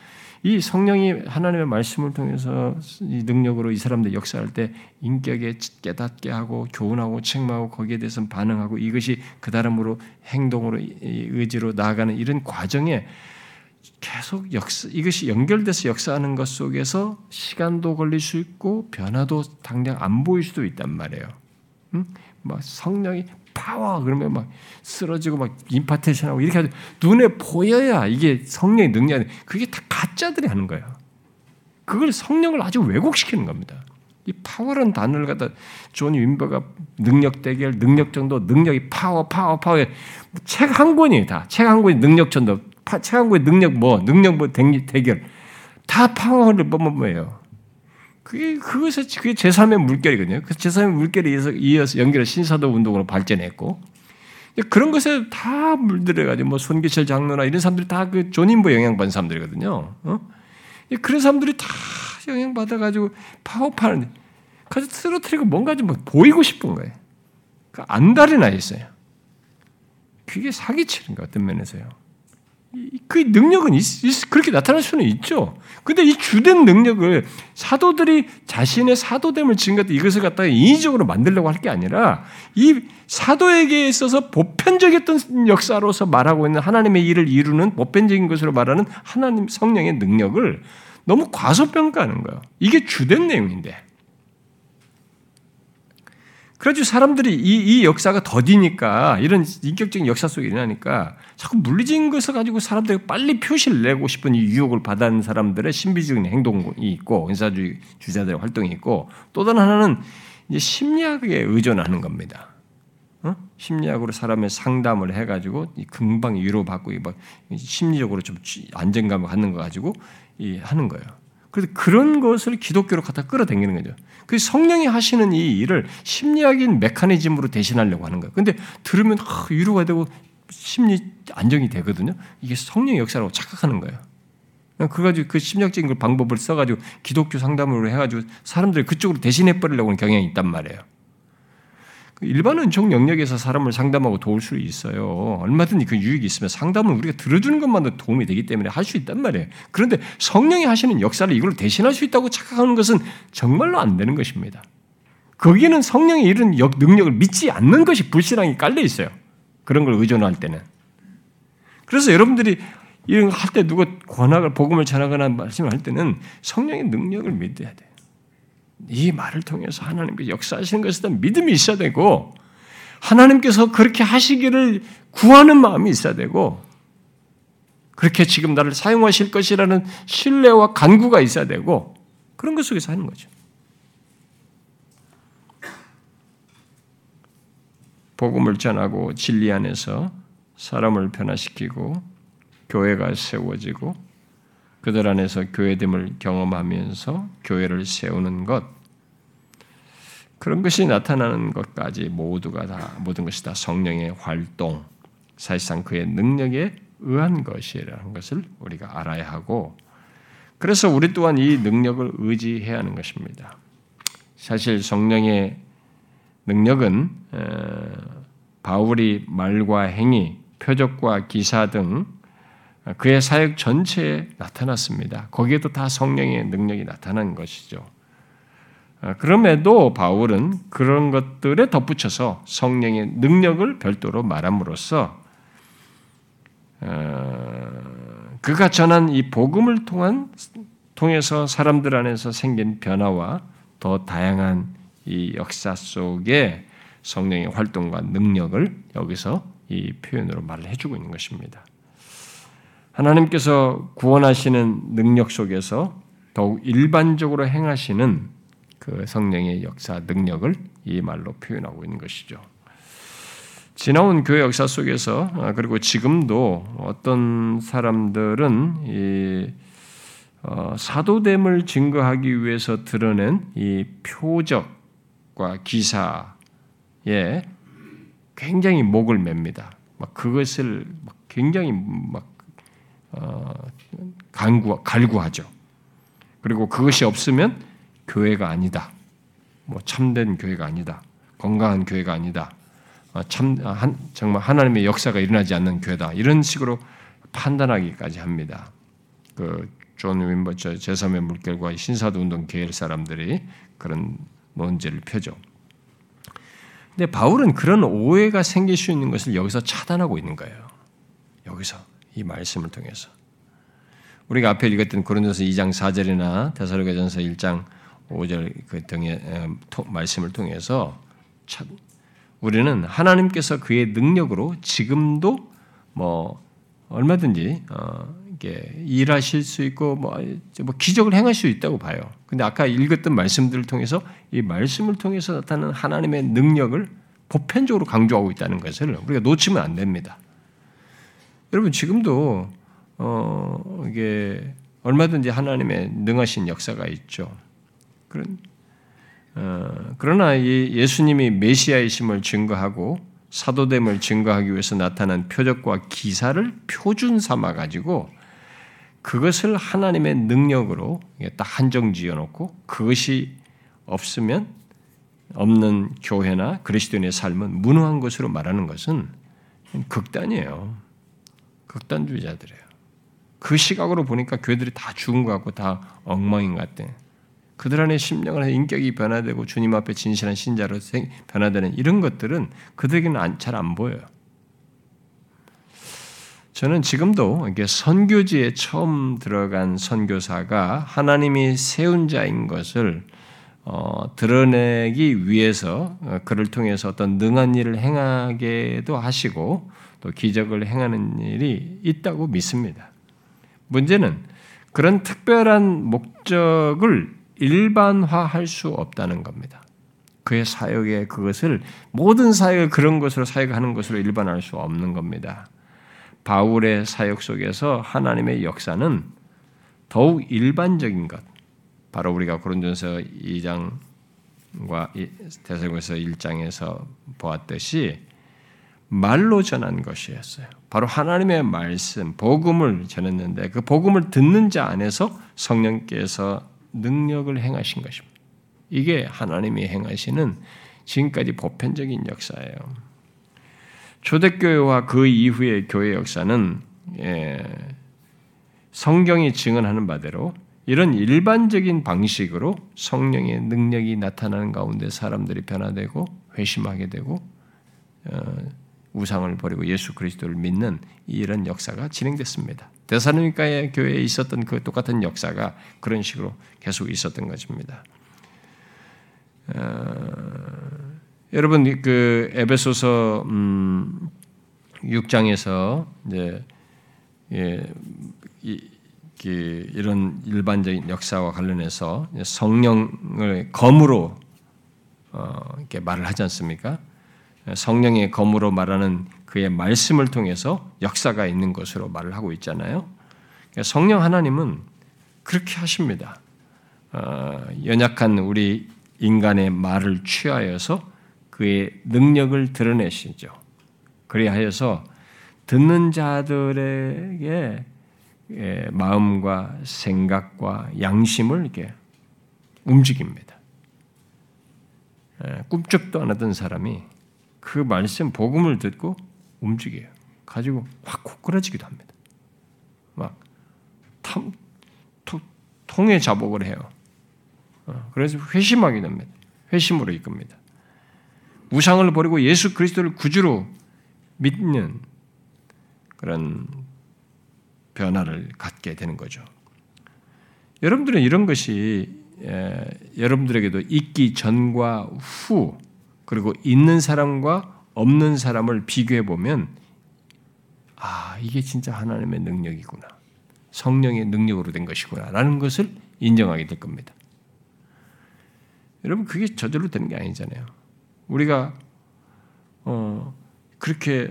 [0.45, 4.71] 이 성령이 하나님의 말씀을 통해서 이 능력으로 이 사람들 역사할 때
[5.01, 12.43] 인격에 깨닫게 하고 교훈하고 책망하고 거기에 대해서 반응하고 이것이 그 다음으로 행동으로 의지로 나아가는 이런
[12.43, 13.07] 과정에
[13.99, 20.43] 계속 역사 이것이 연결돼서 역사하는 것 속에서 시간도 걸릴 수 있고 변화도 당장 안 보일
[20.43, 21.27] 수도 있단 말이에요.
[21.95, 22.05] 응?
[22.43, 23.25] 막 성령이
[23.55, 24.47] 파워 그러면 막
[24.83, 26.69] 쓰러지고 막 impartation하고 이렇게 하죠.
[27.01, 30.85] 눈에 보여야 이게 성령의 능력이 그게 다 가짜들이 하는 거예요.
[31.85, 33.83] 그걸 성령을 아주 왜곡시키는 겁니다.
[34.27, 35.49] 이 파워라는 단어를 갖다
[35.93, 36.61] 존 윔버가
[36.97, 39.77] 능력 대결, 능력 전도, 능력이 파워, 파워, 파워
[40.45, 42.59] 책 한 권이 다 책 한 권이 능력 전도,
[43.01, 45.23] 책 한 권이 능력 뭐, 능력 뭐 대결
[45.87, 47.39] 다 파워를 보면 뭐예요?
[48.25, 50.41] 그게 그것이 그게 제3의 물결이거든요.
[50.41, 53.79] 그 제3의 물결에 이어서, 이어서 연결해 신사도 운동으로 발전했고
[54.71, 59.95] 그런 것에 다 물들여가지고 뭐 손기철 장로나 이런 사람들이 다 그 존 윔버 영향받은 사람들이거든요.
[60.01, 60.19] 어?
[61.03, 61.67] 그런 사람들이 다
[62.27, 63.11] 영향받아가지고
[63.43, 64.09] 파업하는
[64.69, 66.91] 가서 쓰러뜨리고 뭔가 좀 보이고 싶은 거예요.
[67.71, 68.87] 그 안달이 나 있어요.
[70.25, 71.87] 그게 사기치는 거 어떤 면에서요.
[73.07, 73.71] 그 능력은
[74.29, 75.57] 그렇게 나타날 수는 있죠.
[75.83, 82.25] 근데 이 주된 능력을 사도들이 자신의 사도됨을 증거했 이것을 갖다가 인위적으로 만들려고 할 게 아니라
[82.55, 89.93] 이 사도에게 있어서 보편적이었던 역사로서 말하고 있는 하나님의 일을 이루는 보편적인 것으로 말하는 하나님 성령의
[89.93, 90.61] 능력을
[91.05, 92.41] 너무 과소평가하는 거예요.
[92.59, 93.84] 이게 주된 내용인데.
[96.65, 102.59] 그래가지고 사람들이 이, 이 역사가 더디니까 이런 인격적인 역사 속에 일어나니까 자꾸 물리적인 것을 가지고
[102.59, 108.69] 사람들이 빨리 표시를 내고 싶은 이 유혹을 받은 사람들의 신비적인 행동이 있고 은사주의 주자들의 활동이
[108.71, 109.97] 있고 또 다른 하나는
[110.49, 112.49] 이제 심리학에 의존하는 겁니다.
[113.21, 113.35] 어?
[113.57, 116.93] 심리학으로 사람의 상담을 해가지고 금방 위로받고
[117.55, 118.37] 심리적으로 좀
[118.73, 119.93] 안정감을 갖는 거 가지고
[120.63, 121.05] 하는 거예요.
[121.55, 123.95] 그래서 그런 것을 기독교로 갖다 끌어당기는 거죠.
[124.25, 128.33] 그 성령이 하시는 이 일을 심리학인 메커니즘으로 대신하려고 하는 거예요.
[128.33, 130.05] 근데 들으면 아, 위로가 되고
[130.49, 130.99] 심리
[131.31, 132.11] 안정이 되거든요.
[132.41, 133.97] 이게 성령의 역사라고 착각하는 거예요.
[134.89, 140.25] 그가지고 그 심리학적인 걸 방법을 써가지고 기독교 상담으로 해가지고 사람들이 그쪽으로 대신해 버리려고 하는 경향이
[140.25, 140.81] 있단 말이에요.
[142.15, 145.37] 그 일반 은총 영역에서 사람을 상담하고 도울 수 있어요.
[145.41, 149.47] 얼마든지 그 유익이 있으면 상담은 우리가 들어주는 것만도 도움이 되기 때문에 할 수 있단 말이에요.
[149.71, 152.99] 그런데 성령이 하시는 역사를 이걸 대신할 수 있다고 착각하는 것은
[153.31, 154.63] 정말로 안 되는 것입니다.
[155.37, 159.09] 거기는 성령의 이런 역, 능력을 믿지 않는 것이 불신앙이 깔려 있어요.
[159.65, 160.61] 그런 걸 의존할 때는.
[161.85, 162.57] 그래서 여러분들이
[163.07, 167.89] 이런 거할때 누가 권학을 복음을 전하거나 말씀을 할 때는 성령의 능력을 믿어야 돼요.
[168.89, 172.33] 이 말을 통해서 하나님께서 역사하시는 것에 대한 믿음이 있어야 되고
[172.99, 176.63] 하나님께서 그렇게 하시기를 구하는 마음이 있어야 되고
[177.95, 181.95] 그렇게 지금 나를 사용하실 것이라는 신뢰와 간구가 있어야 되고
[182.35, 183.29] 그런 것 속에서 하는 거죠.
[188.17, 190.11] 복음을 전하고 진리 안에서
[190.57, 192.01] 사람을 변화시키고
[192.69, 193.95] 교회가 세워지고
[194.85, 198.63] 그들 안에서 교회됨을 경험하면서 교회를 세우는 것
[200.37, 204.85] 그런 것이 나타나는 것까지 모두가 다 모든 것이 다 성령의 활동
[205.37, 209.75] 사실상 그의 능력에 의한 것이라는 것을 우리가 알아야 하고
[210.59, 213.57] 그래서 우리 또한 이 능력을 의지해야 하는 것입니다.
[214.35, 215.57] 사실 성령의
[216.45, 217.09] 능력은
[218.61, 222.05] 바울이 말과 행위, 표적과 기사 등
[222.93, 225.27] 그의 사역 전체에 나타났습니다.
[225.31, 227.83] 거기에도 다 성령의 능력이 나타난 것이죠.
[229.01, 235.23] 아, 그럼에도 바울은 그런 것들에 덧붙여서 성령의 능력을 별도로 말함으로써
[236.81, 240.29] 어, 그가 전한 이 복음을 통한
[240.93, 243.41] 통해서 사람들 안에서 생긴 변화와
[243.79, 244.75] 더 다양한
[245.05, 246.65] 이 역사 속에
[247.01, 251.63] 성령의 활동과 능력을 여기서 이 표현으로 말을 해주고 있는 것입니다.
[252.95, 256.01] 하나님께서 구원하시는 능력 속에서
[256.33, 258.29] 더욱 일반적으로 행하시는
[258.79, 260.53] 그 성령의 역사 능력을
[260.85, 262.39] 이 말로 표현하고 있는 것이죠.
[263.75, 269.53] 지나온 교회 역사 속에서 아, 그리고 지금도 어떤 사람들은 이
[270.43, 277.41] 어, 사도됨을 증거하기 위해서 드러낸 이 표적과 기사에
[278.37, 279.71] 굉장히 목을 맵니다.
[279.97, 280.85] 막 그것을
[281.27, 282.34] 굉장히 막 어,
[284.31, 285.45] 간구, 갈구하죠.
[286.41, 287.63] 그리고 그것이 없으면
[288.07, 288.91] 교회가 아니다.
[289.65, 291.01] 뭐 참된 교회가 아니다.
[291.37, 292.51] 건강한 교회가 아니다.
[293.13, 296.13] 어, 참 한, 정말 하나님의 역사가 일어나지 않는 교회다.
[296.13, 296.77] 이런 식으로
[297.31, 298.71] 판단하기까지 합니다.
[299.35, 303.41] 그존 윈버처 제3의 물결과 신사도 운동 계열 사람들이
[303.77, 304.17] 그런
[304.53, 305.35] 논제를 펴죠.
[306.95, 310.67] 근데 바울은 그런 오해가 생길 수 있는 것을 여기서 차단하고 있는 거예요.
[311.45, 311.77] 여기서
[312.15, 313.09] 이 말씀을 통해서
[314.27, 317.65] 우리가 앞에 읽었던 고린도서 2장 4절이나 데살로가전서 1장
[318.09, 319.21] 5절 그 등의
[319.87, 321.01] 말씀을 통해서
[322.41, 325.51] 우리는 하나님께서 그의 능력으로 지금도
[325.93, 326.43] 뭐
[326.89, 330.17] 얼마든지 어 이게 일하실 수 있고 뭐,
[330.63, 332.01] 뭐 기적을 행할 수 있다고 봐요.
[332.25, 334.01] 근데 아까 읽었던 말씀들을 통해서
[334.31, 336.89] 이 말씀을 통해서 나타나는 하나님의 능력을
[337.29, 340.17] 보편적으로 강조하고 있다는 것을 우리가 놓치면 안 됩니다.
[341.55, 342.49] 여러분 지금도
[342.97, 344.53] 어 이게
[344.83, 347.31] 얼마든지 하나님의 능하신 역사가 있죠.
[348.09, 348.37] 그런
[349.35, 352.99] 어, 그러나 이 예수님이 메시아이심을 증거하고
[353.29, 358.09] 사도됨을 증거하기 위해서 나타난 표적과 기사를 표준 삼아 가지고
[359.01, 360.99] 그것을 하나님의 능력으로
[361.37, 363.37] 딱 한정 지어 놓고 그것이
[363.85, 364.49] 없으면
[365.35, 369.07] 없는 교회나 그리스도인의 삶은 무능한 것으로 말하는 것은
[369.87, 370.84] 극단이에요.
[371.75, 372.59] 극단주의자들이에요.
[373.39, 376.89] 그 시각으로 보니까 교회들이 다 죽은 것 같고 다 엉망인 것 같아.
[377.57, 380.79] 그들 안에 심령을 인격이 변화되고 주님 앞에 진실한 신자로
[381.27, 383.99] 변화되는 이런 것들은 그들에게는 잘 안 보여요.
[386.53, 393.03] 저는 지금도 이게 선교지에 처음 들어간 선교사가 하나님이 세운 자인 것을
[393.65, 399.69] 어, 드러내기 위해서 어, 그를 통해서 어떤 능한 일을 행하게도 하시고
[400.05, 402.91] 또 기적을 행하는 일이 있다고 믿습니다.
[403.69, 404.19] 문제는
[404.71, 409.63] 그런 특별한 목적을 일반화할 수 없다는 겁니다.
[410.23, 415.49] 그의 사역에 그것을 모든 사역을 그런 것으로 사역하는 것으로 일반화할 수 없는 겁니다.
[416.23, 419.03] 바울의 사역 속에서 하나님의 역사는
[419.89, 421.23] 더욱 일반적인 것,
[421.91, 424.91] 바로 우리가 고린도서 2장과
[425.43, 426.85] 대사로서 1장에서
[427.17, 428.04] 보았듯이
[428.95, 430.47] 말로 전한 것이었어요.
[430.69, 438.15] 바로 하나님의 말씀, 복음을 전했는데 그 복음을 듣는 자 안에서 성령께서 능력을 행하신 것입니다.
[438.69, 440.37] 이게 하나님이 행하시는
[440.85, 442.55] 지금까지 보편적인 역사예요.
[444.01, 446.61] 초대교회와 그 이후의 교회 역사는
[446.99, 447.43] 예,
[448.71, 450.33] 성경이 증언하는 바대로
[450.67, 456.05] 이런 일반적인 방식으로 성령의 능력이 나타나는 가운데 사람들이 변화되고
[456.37, 457.21] 회심하게 되고
[458.05, 458.35] 어,
[458.95, 462.69] 우상을 버리고 예수 그리스도를 믿는 이런 역사가 진행됐습니다.
[462.87, 467.83] 데살로니가의 교회에 있었던 그 똑같은 역사가 그런 식으로 계속 있었던 것입니다.
[469.53, 470.95] 어,
[471.33, 474.09] 여러분 그 에베소서 음
[474.83, 476.43] 6장에서 이제
[477.33, 477.73] 예,
[478.43, 478.69] 이,
[479.21, 484.17] 그 이런 일반적인 역사와 관련해서 성령을 검으로
[485.11, 486.79] 어, 이렇게 말을 하지 않습니까?
[487.53, 492.89] 성령의 검으로 말하는 그의 말씀을 통해서 역사가 있는 것으로 말을 하고 있잖아요.
[493.63, 494.61] 성령 하나님은
[495.23, 496.19] 그렇게 하십니다.
[496.91, 498.69] 어, 연약한 우리
[498.99, 500.89] 인간의 말을 취하여서
[501.29, 503.27] 그의 능력을 드러내시죠.
[504.07, 504.83] 그리하여서
[505.47, 507.65] 듣는 자들에게
[508.31, 511.73] 예, 마음과 생각과 양심을 이렇게
[512.63, 513.35] 움직입니다.
[515.25, 516.81] 예, 꿈쩍도 안 하던 사람이
[517.45, 518.97] 그 말씀 복음을 듣고
[519.39, 519.87] 움직여요.
[520.25, 521.85] 가지고 확 고꾸라지기도 합니다.
[522.95, 523.19] 막
[524.01, 524.33] 탐,
[525.67, 526.55] 통에 자복을 해요.
[527.67, 529.11] 어, 그래서 회심하게 됩니다.
[529.53, 530.35] 회심으로 이끕니다.
[531.51, 533.45] 우상을 버리고 예수 그리스도를 구주로
[534.17, 534.79] 믿는
[535.97, 536.47] 그런
[537.75, 539.23] 변화를 갖게 되는 거죠.
[540.63, 542.65] 여러분들은 이런 것이 에,
[542.97, 545.59] 여러분들에게도 있기 전과 후
[546.05, 549.49] 그리고 있는 사람과 없는 사람을 비교해 보면
[550.75, 552.87] 아 이게 진짜 하나님의 능력이구나
[553.51, 556.93] 성령의 능력으로 된 것이구나 라는 것을 인정하게 될 겁니다.
[558.83, 560.45] 여러분 그게 저절로 되는 게 아니잖아요.
[561.07, 561.53] 우리가
[562.65, 563.15] 어,
[563.57, 564.09] 그렇게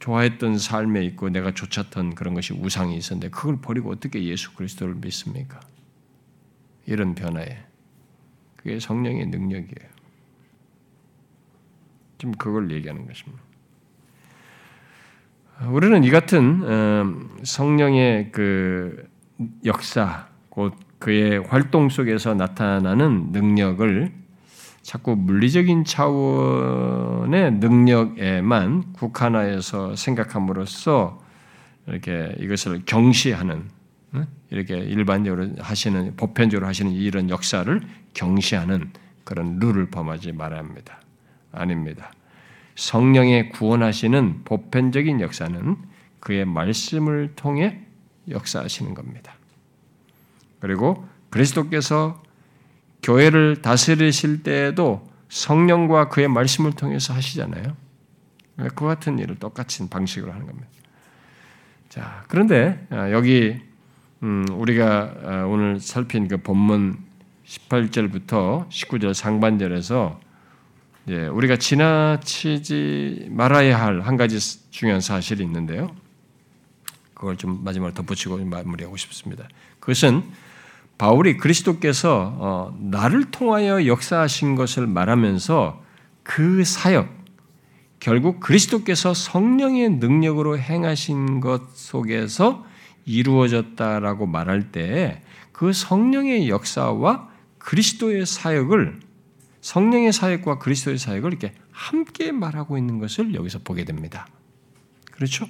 [0.00, 5.60] 좋아했던 삶에 있고 내가 쫓았던 그런 것이 우상이 있었는데 그걸 버리고 어떻게 예수 그리스도를 믿습니까?
[6.86, 7.64] 이런 변화에
[8.56, 9.91] 그게 성령의 능력이에요.
[12.22, 13.42] 지금 그걸 얘기하는 것입니다.
[15.66, 19.08] 우리는 이 같은 어, 성령의 그
[19.64, 24.12] 역사, 곧 그의 활동 속에서 나타나는 능력을
[24.82, 31.20] 자꾸 물리적인 차원의 능력에만 국한화해서 생각함으로써
[31.88, 33.68] 이렇게 이것을 경시하는
[34.50, 37.80] 이렇게 일반적으로 하시는 보편적으로 하시는 이런 역사를
[38.14, 38.92] 경시하는
[39.24, 41.01] 그런 룰을 범하지 말아야 합니다.
[41.52, 42.12] 아닙니다.
[42.74, 45.76] 성령의 구원하시는 보편적인 역사는
[46.20, 47.80] 그의 말씀을 통해
[48.28, 49.34] 역사하시는 겁니다.
[50.60, 52.22] 그리고 그리스도께서
[53.02, 57.76] 교회를 다스리실 때에도 성령과 그의 말씀을 통해서 하시잖아요.
[58.74, 60.68] 그 같은 일을 똑같은 방식으로 하는 겁니다.
[61.88, 63.60] 자, 그런데 아, 여기
[64.22, 66.98] 음, 우리가 아, 오늘 살핀 그 본문
[67.44, 70.20] 18절부터 19절 상반절에서
[71.06, 74.38] 우리가 지나치지 말아야 할 한 가지
[74.70, 75.94] 중요한 사실이 있는데요.
[77.14, 79.48] 그걸 좀 마지막으로 덧붙이고 마무리하고 싶습니다.
[79.80, 80.22] 그것은
[80.98, 85.82] 바울이 그리스도께서 어, 나를 통하여 역사하신 것을 말하면서
[86.22, 87.08] 그 사역,
[87.98, 92.64] 결국 그리스도께서 성령의 능력으로 행하신 것 속에서
[93.04, 95.22] 이루어졌다라고 말할 때
[95.62, 98.98] 그 성령의 역사와 그리스도의 사역을
[99.62, 104.26] 성령의 사역과 그리스도의 사역을 이렇게 함께 말하고 있는 것을 여기서 보게 됩니다.
[105.10, 105.46] 그렇죠?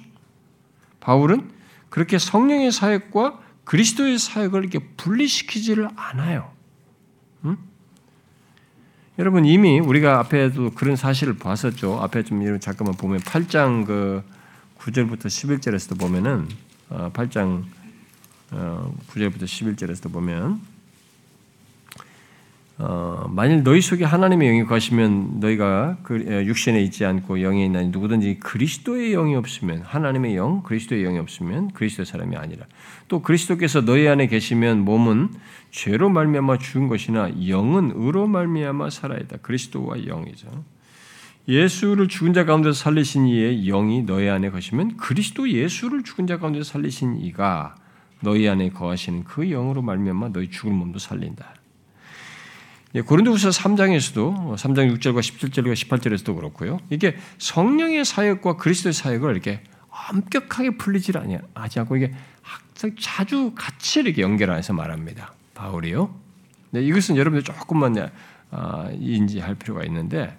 [0.99, 1.51] 바울은
[1.89, 6.51] 그렇게 성령의 사역과 그리스도의 사역을 이렇게 분리시키지를 않아요.
[7.45, 7.57] 응?
[9.19, 11.99] 여러분 이미 우리가 앞에도 그런 사실을 봤었죠.
[12.01, 14.23] 앞에 좀 잠깐만 보면 8장 그
[14.77, 16.47] 9절부터 11절에서도 보면은
[16.89, 17.63] 8장
[18.51, 20.72] 어, 9절부터 어, 11절에서도 보면
[22.85, 28.39] 어, 만일 너희 속에 하나님의 영이 거시면 너희가 그 육신에 있지 않고 영에 있나니 누구든지
[28.41, 32.65] 그리스도의 영이 없으면 하나님의 영, 그리스도의 영이 없으면 그리스도의 사람이 아니라
[33.07, 35.29] 또 그리스도께서 너희 안에 계시면 몸은
[35.71, 39.37] 죄로 말미암아 죽은 것이나 영은 의로 말미암아 살아있다.
[39.37, 40.49] 그리스도와 영이죠.
[41.47, 46.65] 예수를 죽은 자 가운데서 살리신 이의 영이 너희 안에 거시면 그리스도 예수를 죽은 자 가운데서
[46.65, 47.75] 살리신 이가
[48.21, 51.62] 너희 안에 거하시는 그 영으로 말미암아 너희 죽은 몸도 살린다.
[52.95, 56.79] 예, 고린도후서 3장에서도 3장 6절과 17절과 18절에서도 그렇고요.
[56.91, 59.61] 이게 성령의 사역과 그리스도의 사역을 이렇게
[60.11, 61.15] 엄격하게 풀리질
[61.55, 62.13] 하지 않고 이게
[62.99, 65.33] 자주 같이 이렇게 연결해서 말합니다.
[65.55, 66.13] 바울이요.
[66.71, 67.95] 네, 이것은 여러분들 조금만
[68.51, 70.37] 아, 인지할 필요가 있는데,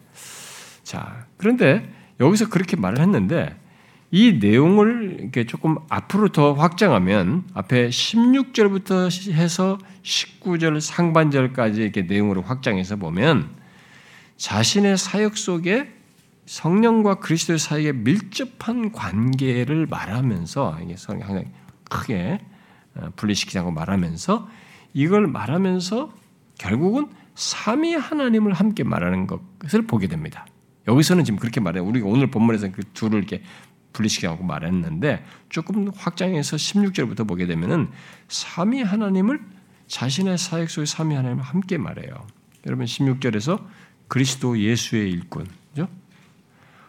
[0.85, 3.57] 자 그런데 여기서 그렇게 말을 했는데
[4.17, 12.95] 이 내용을 이렇게 조금 앞으로 더 확장하면 앞에 16절부터 해서 19절 상반절까지 이렇게 내용으로 확장해서
[12.95, 13.51] 보면
[14.37, 15.93] 자신의 사역 속에
[16.47, 21.47] 성령과 그리스도의 사이에 밀접한 관계를 말하면서 이게 항상
[21.91, 22.39] 크게
[22.95, 24.49] 어, 분리시키자고 말하면서
[24.93, 26.15] 이걸 말하면서
[26.59, 30.47] 결국은 삼위 하나님을 함께 말하는 것을 보게 됩니다.
[30.87, 31.85] 여기서는 지금 그렇게 말해요.
[31.85, 33.43] 우리가 오늘 본문에서 그 둘을 이렇게
[33.95, 37.91] 분리시키고 말했는데 조금 확장해서 16절부터 보게 되면은
[38.29, 39.41] 삼위 하나님을
[39.87, 42.27] 자신의 사역 속에 삼위 하나님을 함께 말해요.
[42.67, 43.65] 여러분 16절에서
[44.09, 45.89] 그리스도 예수의 일꾼, 그죠?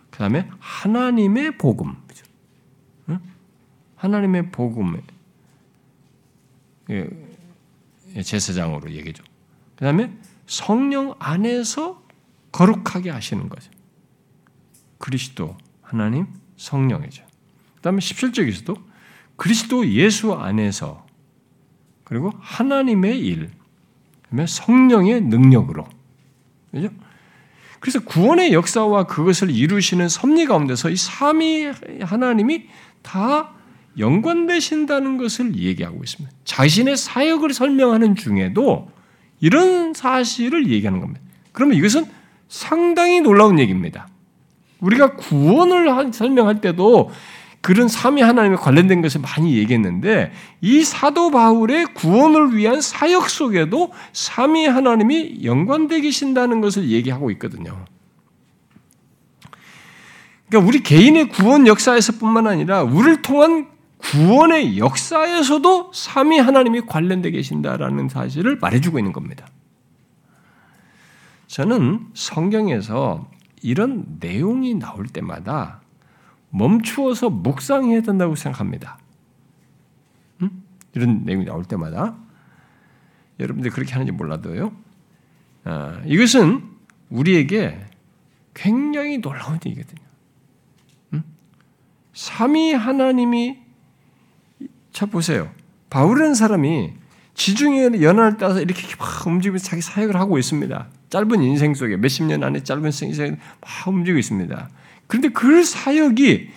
[0.09, 2.25] 그 다음에 하나님의 복음, 그죠?
[3.09, 3.19] 응?
[3.95, 5.01] 하나님의 복음,
[6.89, 7.09] 예,
[8.15, 9.23] 예, 제사장으로 얘기죠.
[9.75, 10.11] 그 다음에
[10.47, 12.03] 성령 안에서
[12.51, 13.71] 거룩하게 하시는 거죠.
[14.97, 16.27] 그리스도, 하나님,
[16.57, 17.23] 성령이죠.
[17.75, 18.81] 그 다음에 17절에서도
[19.35, 21.05] 그리스도 예수 안에서
[22.03, 23.51] 그리고 하나님의 일,
[24.23, 25.87] 그다음에 성령의 능력으로.
[26.71, 26.89] 그죠?
[27.79, 31.71] 그래서 구원의 역사와 그것을 이루시는 섭리 가운데서 이 삼위
[32.01, 32.67] 하나님이
[33.01, 33.51] 다
[33.97, 36.35] 연관되신다는 것을 얘기하고 있습니다.
[36.43, 38.91] 자신의 사역을 설명하는 중에도
[39.39, 41.21] 이런 사실을 얘기하는 겁니다.
[41.51, 42.05] 그러면 이것은
[42.47, 44.07] 상당히 놀라운 얘기입니다.
[44.85, 47.11] 우리가 구원을 설명할 때도
[47.61, 50.31] 그런 삼위 하나님에 관련된 것을 많이 얘기했는데
[50.61, 57.85] 이 사도 바울의 구원을 위한 사역 속에도 삼위 하나님이 연관되 계신다는 것을 얘기하고 있거든요.
[60.47, 63.67] 그러니까 우리 개인의 구원 역사에서뿐만 아니라 우리를 통한
[63.97, 69.47] 구원의 역사에서도 삼위 하나님이 관련되 계신다라는 사실을 말해주고 있는 겁니다.
[71.47, 73.27] 저는 성경에서
[73.65, 75.81] 이런 내용이 나올 때마다
[76.51, 78.99] 멈추어서 묵상해야 된다고 생각합니다.
[80.43, 80.63] 음?
[80.93, 82.15] 이런 내용이 나올 때마다
[83.39, 84.71] 여러분들 그렇게 하는지 몰라도요.
[85.63, 86.63] 아, 이것은
[87.09, 87.83] 우리에게
[88.53, 90.05] 굉장히 놀라운 얘기거든요.
[91.13, 91.23] 음?
[92.13, 93.57] 삼위 하나님이
[94.91, 95.51] 자 보세요.
[95.89, 96.93] 바울이라는 사람이
[97.35, 100.87] 지중해 연안을 따서 이렇게 막 움직이면서 자기 사역을 하고 있습니다.
[101.09, 104.69] 짧은 인생 속에 몇십 년 안에 짧은 인생 막 움직이고 있습니다.
[105.07, 106.49] 그런데 그 사역이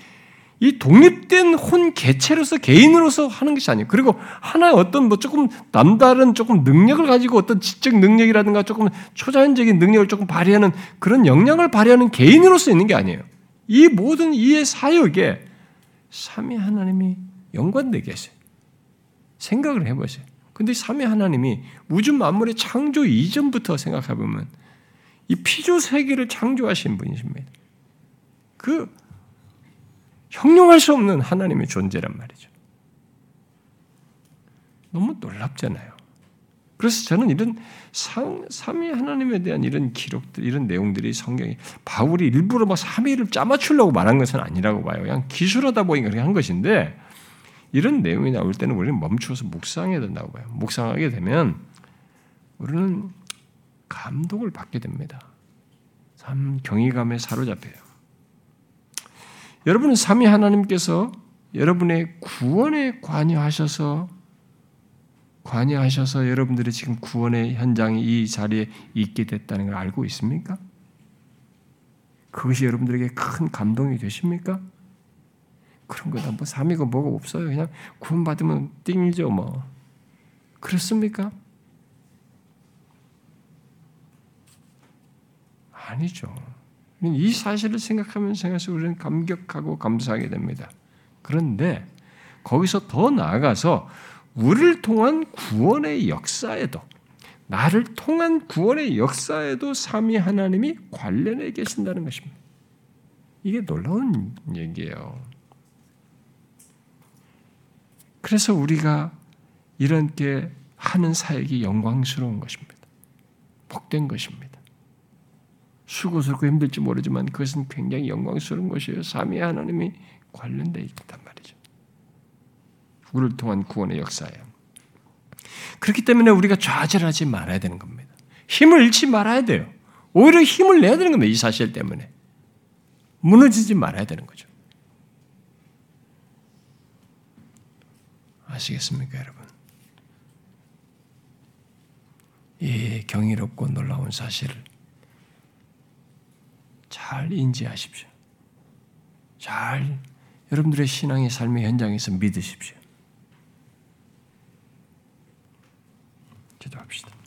[0.60, 3.86] 이 독립된 혼 개체로서 개인으로서 하는 것이 아니에요.
[3.88, 10.08] 그리고 하나의 어떤 뭐 조금 남다른 조금 능력을 가지고 어떤 지적 능력이라든가 조금 초자연적인 능력을
[10.08, 13.20] 조금 발휘하는 그런 역량을 발휘하는 개인으로서 있는 게 아니에요.
[13.68, 15.44] 이 모든 이의 사역에
[16.10, 17.16] 삼위 하나님이
[17.54, 18.34] 연관되어 계세요.
[19.38, 20.24] 생각을 해보세요.
[20.58, 24.48] 근데 삼위 하나님이 우주 만물의 창조 이전부터 생각해 보면
[25.28, 27.46] 이 피조 세계를 창조하신 분이십니다.
[28.56, 28.92] 그
[30.30, 32.50] 형용할 수 없는 하나님의 존재란 말이죠.
[34.90, 35.92] 너무 놀랍잖아요.
[36.76, 37.56] 그래서 저는 이런
[37.92, 44.40] 삼위 하나님에 대한 이런 기록들, 이런 내용들이 성경이 바울이 일부러 막 삼위를 짜맞추려고 말한 것은
[44.40, 45.02] 아니라고 봐요.
[45.02, 46.98] 그냥 기술하다 보니까 그렇게 한 것인데
[47.72, 50.46] 이런 내용이 나올 때는 우리는 멈추어서 묵상해야 된다고 봐요.
[50.50, 51.56] 묵상하게 되면
[52.58, 53.10] 우리는
[53.88, 55.20] 감동을 받게 됩니다.
[56.16, 57.74] 참 경이감에 사로잡혀요.
[59.66, 61.12] 여러분은 삼위 하나님께서
[61.54, 64.08] 여러분의 구원에 관여하셔서
[65.44, 70.58] 관여하셔서 여러분들이 지금 구원의 현장이 이 자리에 있게 됐다는 걸 알고 있습니까?
[72.30, 74.60] 그것이 여러분들에게 큰 감동이 되십니까?
[75.88, 76.30] 그런 거다.
[76.30, 77.46] 뭐 삼이고 뭐가 없어요.
[77.46, 79.64] 그냥 구원 받으면 띵이죠, 뭐.
[80.60, 81.32] 그렇습니까?
[85.72, 86.32] 아니죠.
[87.02, 90.70] 이 사실을 생각하면서 생각해서 우리는 감격하고 감사하게 됩니다.
[91.22, 91.86] 그런데
[92.44, 93.88] 거기서 더 나아가서
[94.34, 96.80] 우리를 통한 구원의 역사에도
[97.46, 102.36] 나를 통한 구원의 역사에도 삼위 하나님이 관련해 계신다는 것입니다.
[103.42, 105.18] 이게 놀라운 얘기예요.
[108.20, 109.12] 그래서 우리가
[109.78, 112.74] 이렇게 하는 사역이 영광스러운 것입니다.
[113.68, 114.58] 복된 것입니다.
[115.86, 119.02] 수고스럽고 힘들지 모르지만 그것은 굉장히 영광스러운 것이에요.
[119.02, 119.92] 삼위 하나님이
[120.32, 121.56] 관련되어 있단 말이죠.
[123.12, 124.48] 우리를 통한 구원의 역사예요.
[125.78, 128.14] 그렇기 때문에 우리가 좌절하지 말아야 되는 겁니다.
[128.48, 129.70] 힘을 잃지 말아야 돼요.
[130.12, 131.30] 오히려 힘을 내야 되는 겁니다.
[131.30, 132.10] 이 사실 때문에.
[133.20, 134.47] 무너지지 말아야 되는 거죠.
[138.58, 139.46] 아시겠습니까, 여러분?
[142.60, 144.64] 이 경이롭고 놀라운 사실을
[146.88, 148.08] 잘 인지하십시오.
[149.38, 150.00] 잘
[150.50, 152.76] 여러분들의 신앙의 삶의 현장에서 믿으십시오.
[156.58, 157.17] 기도합시다.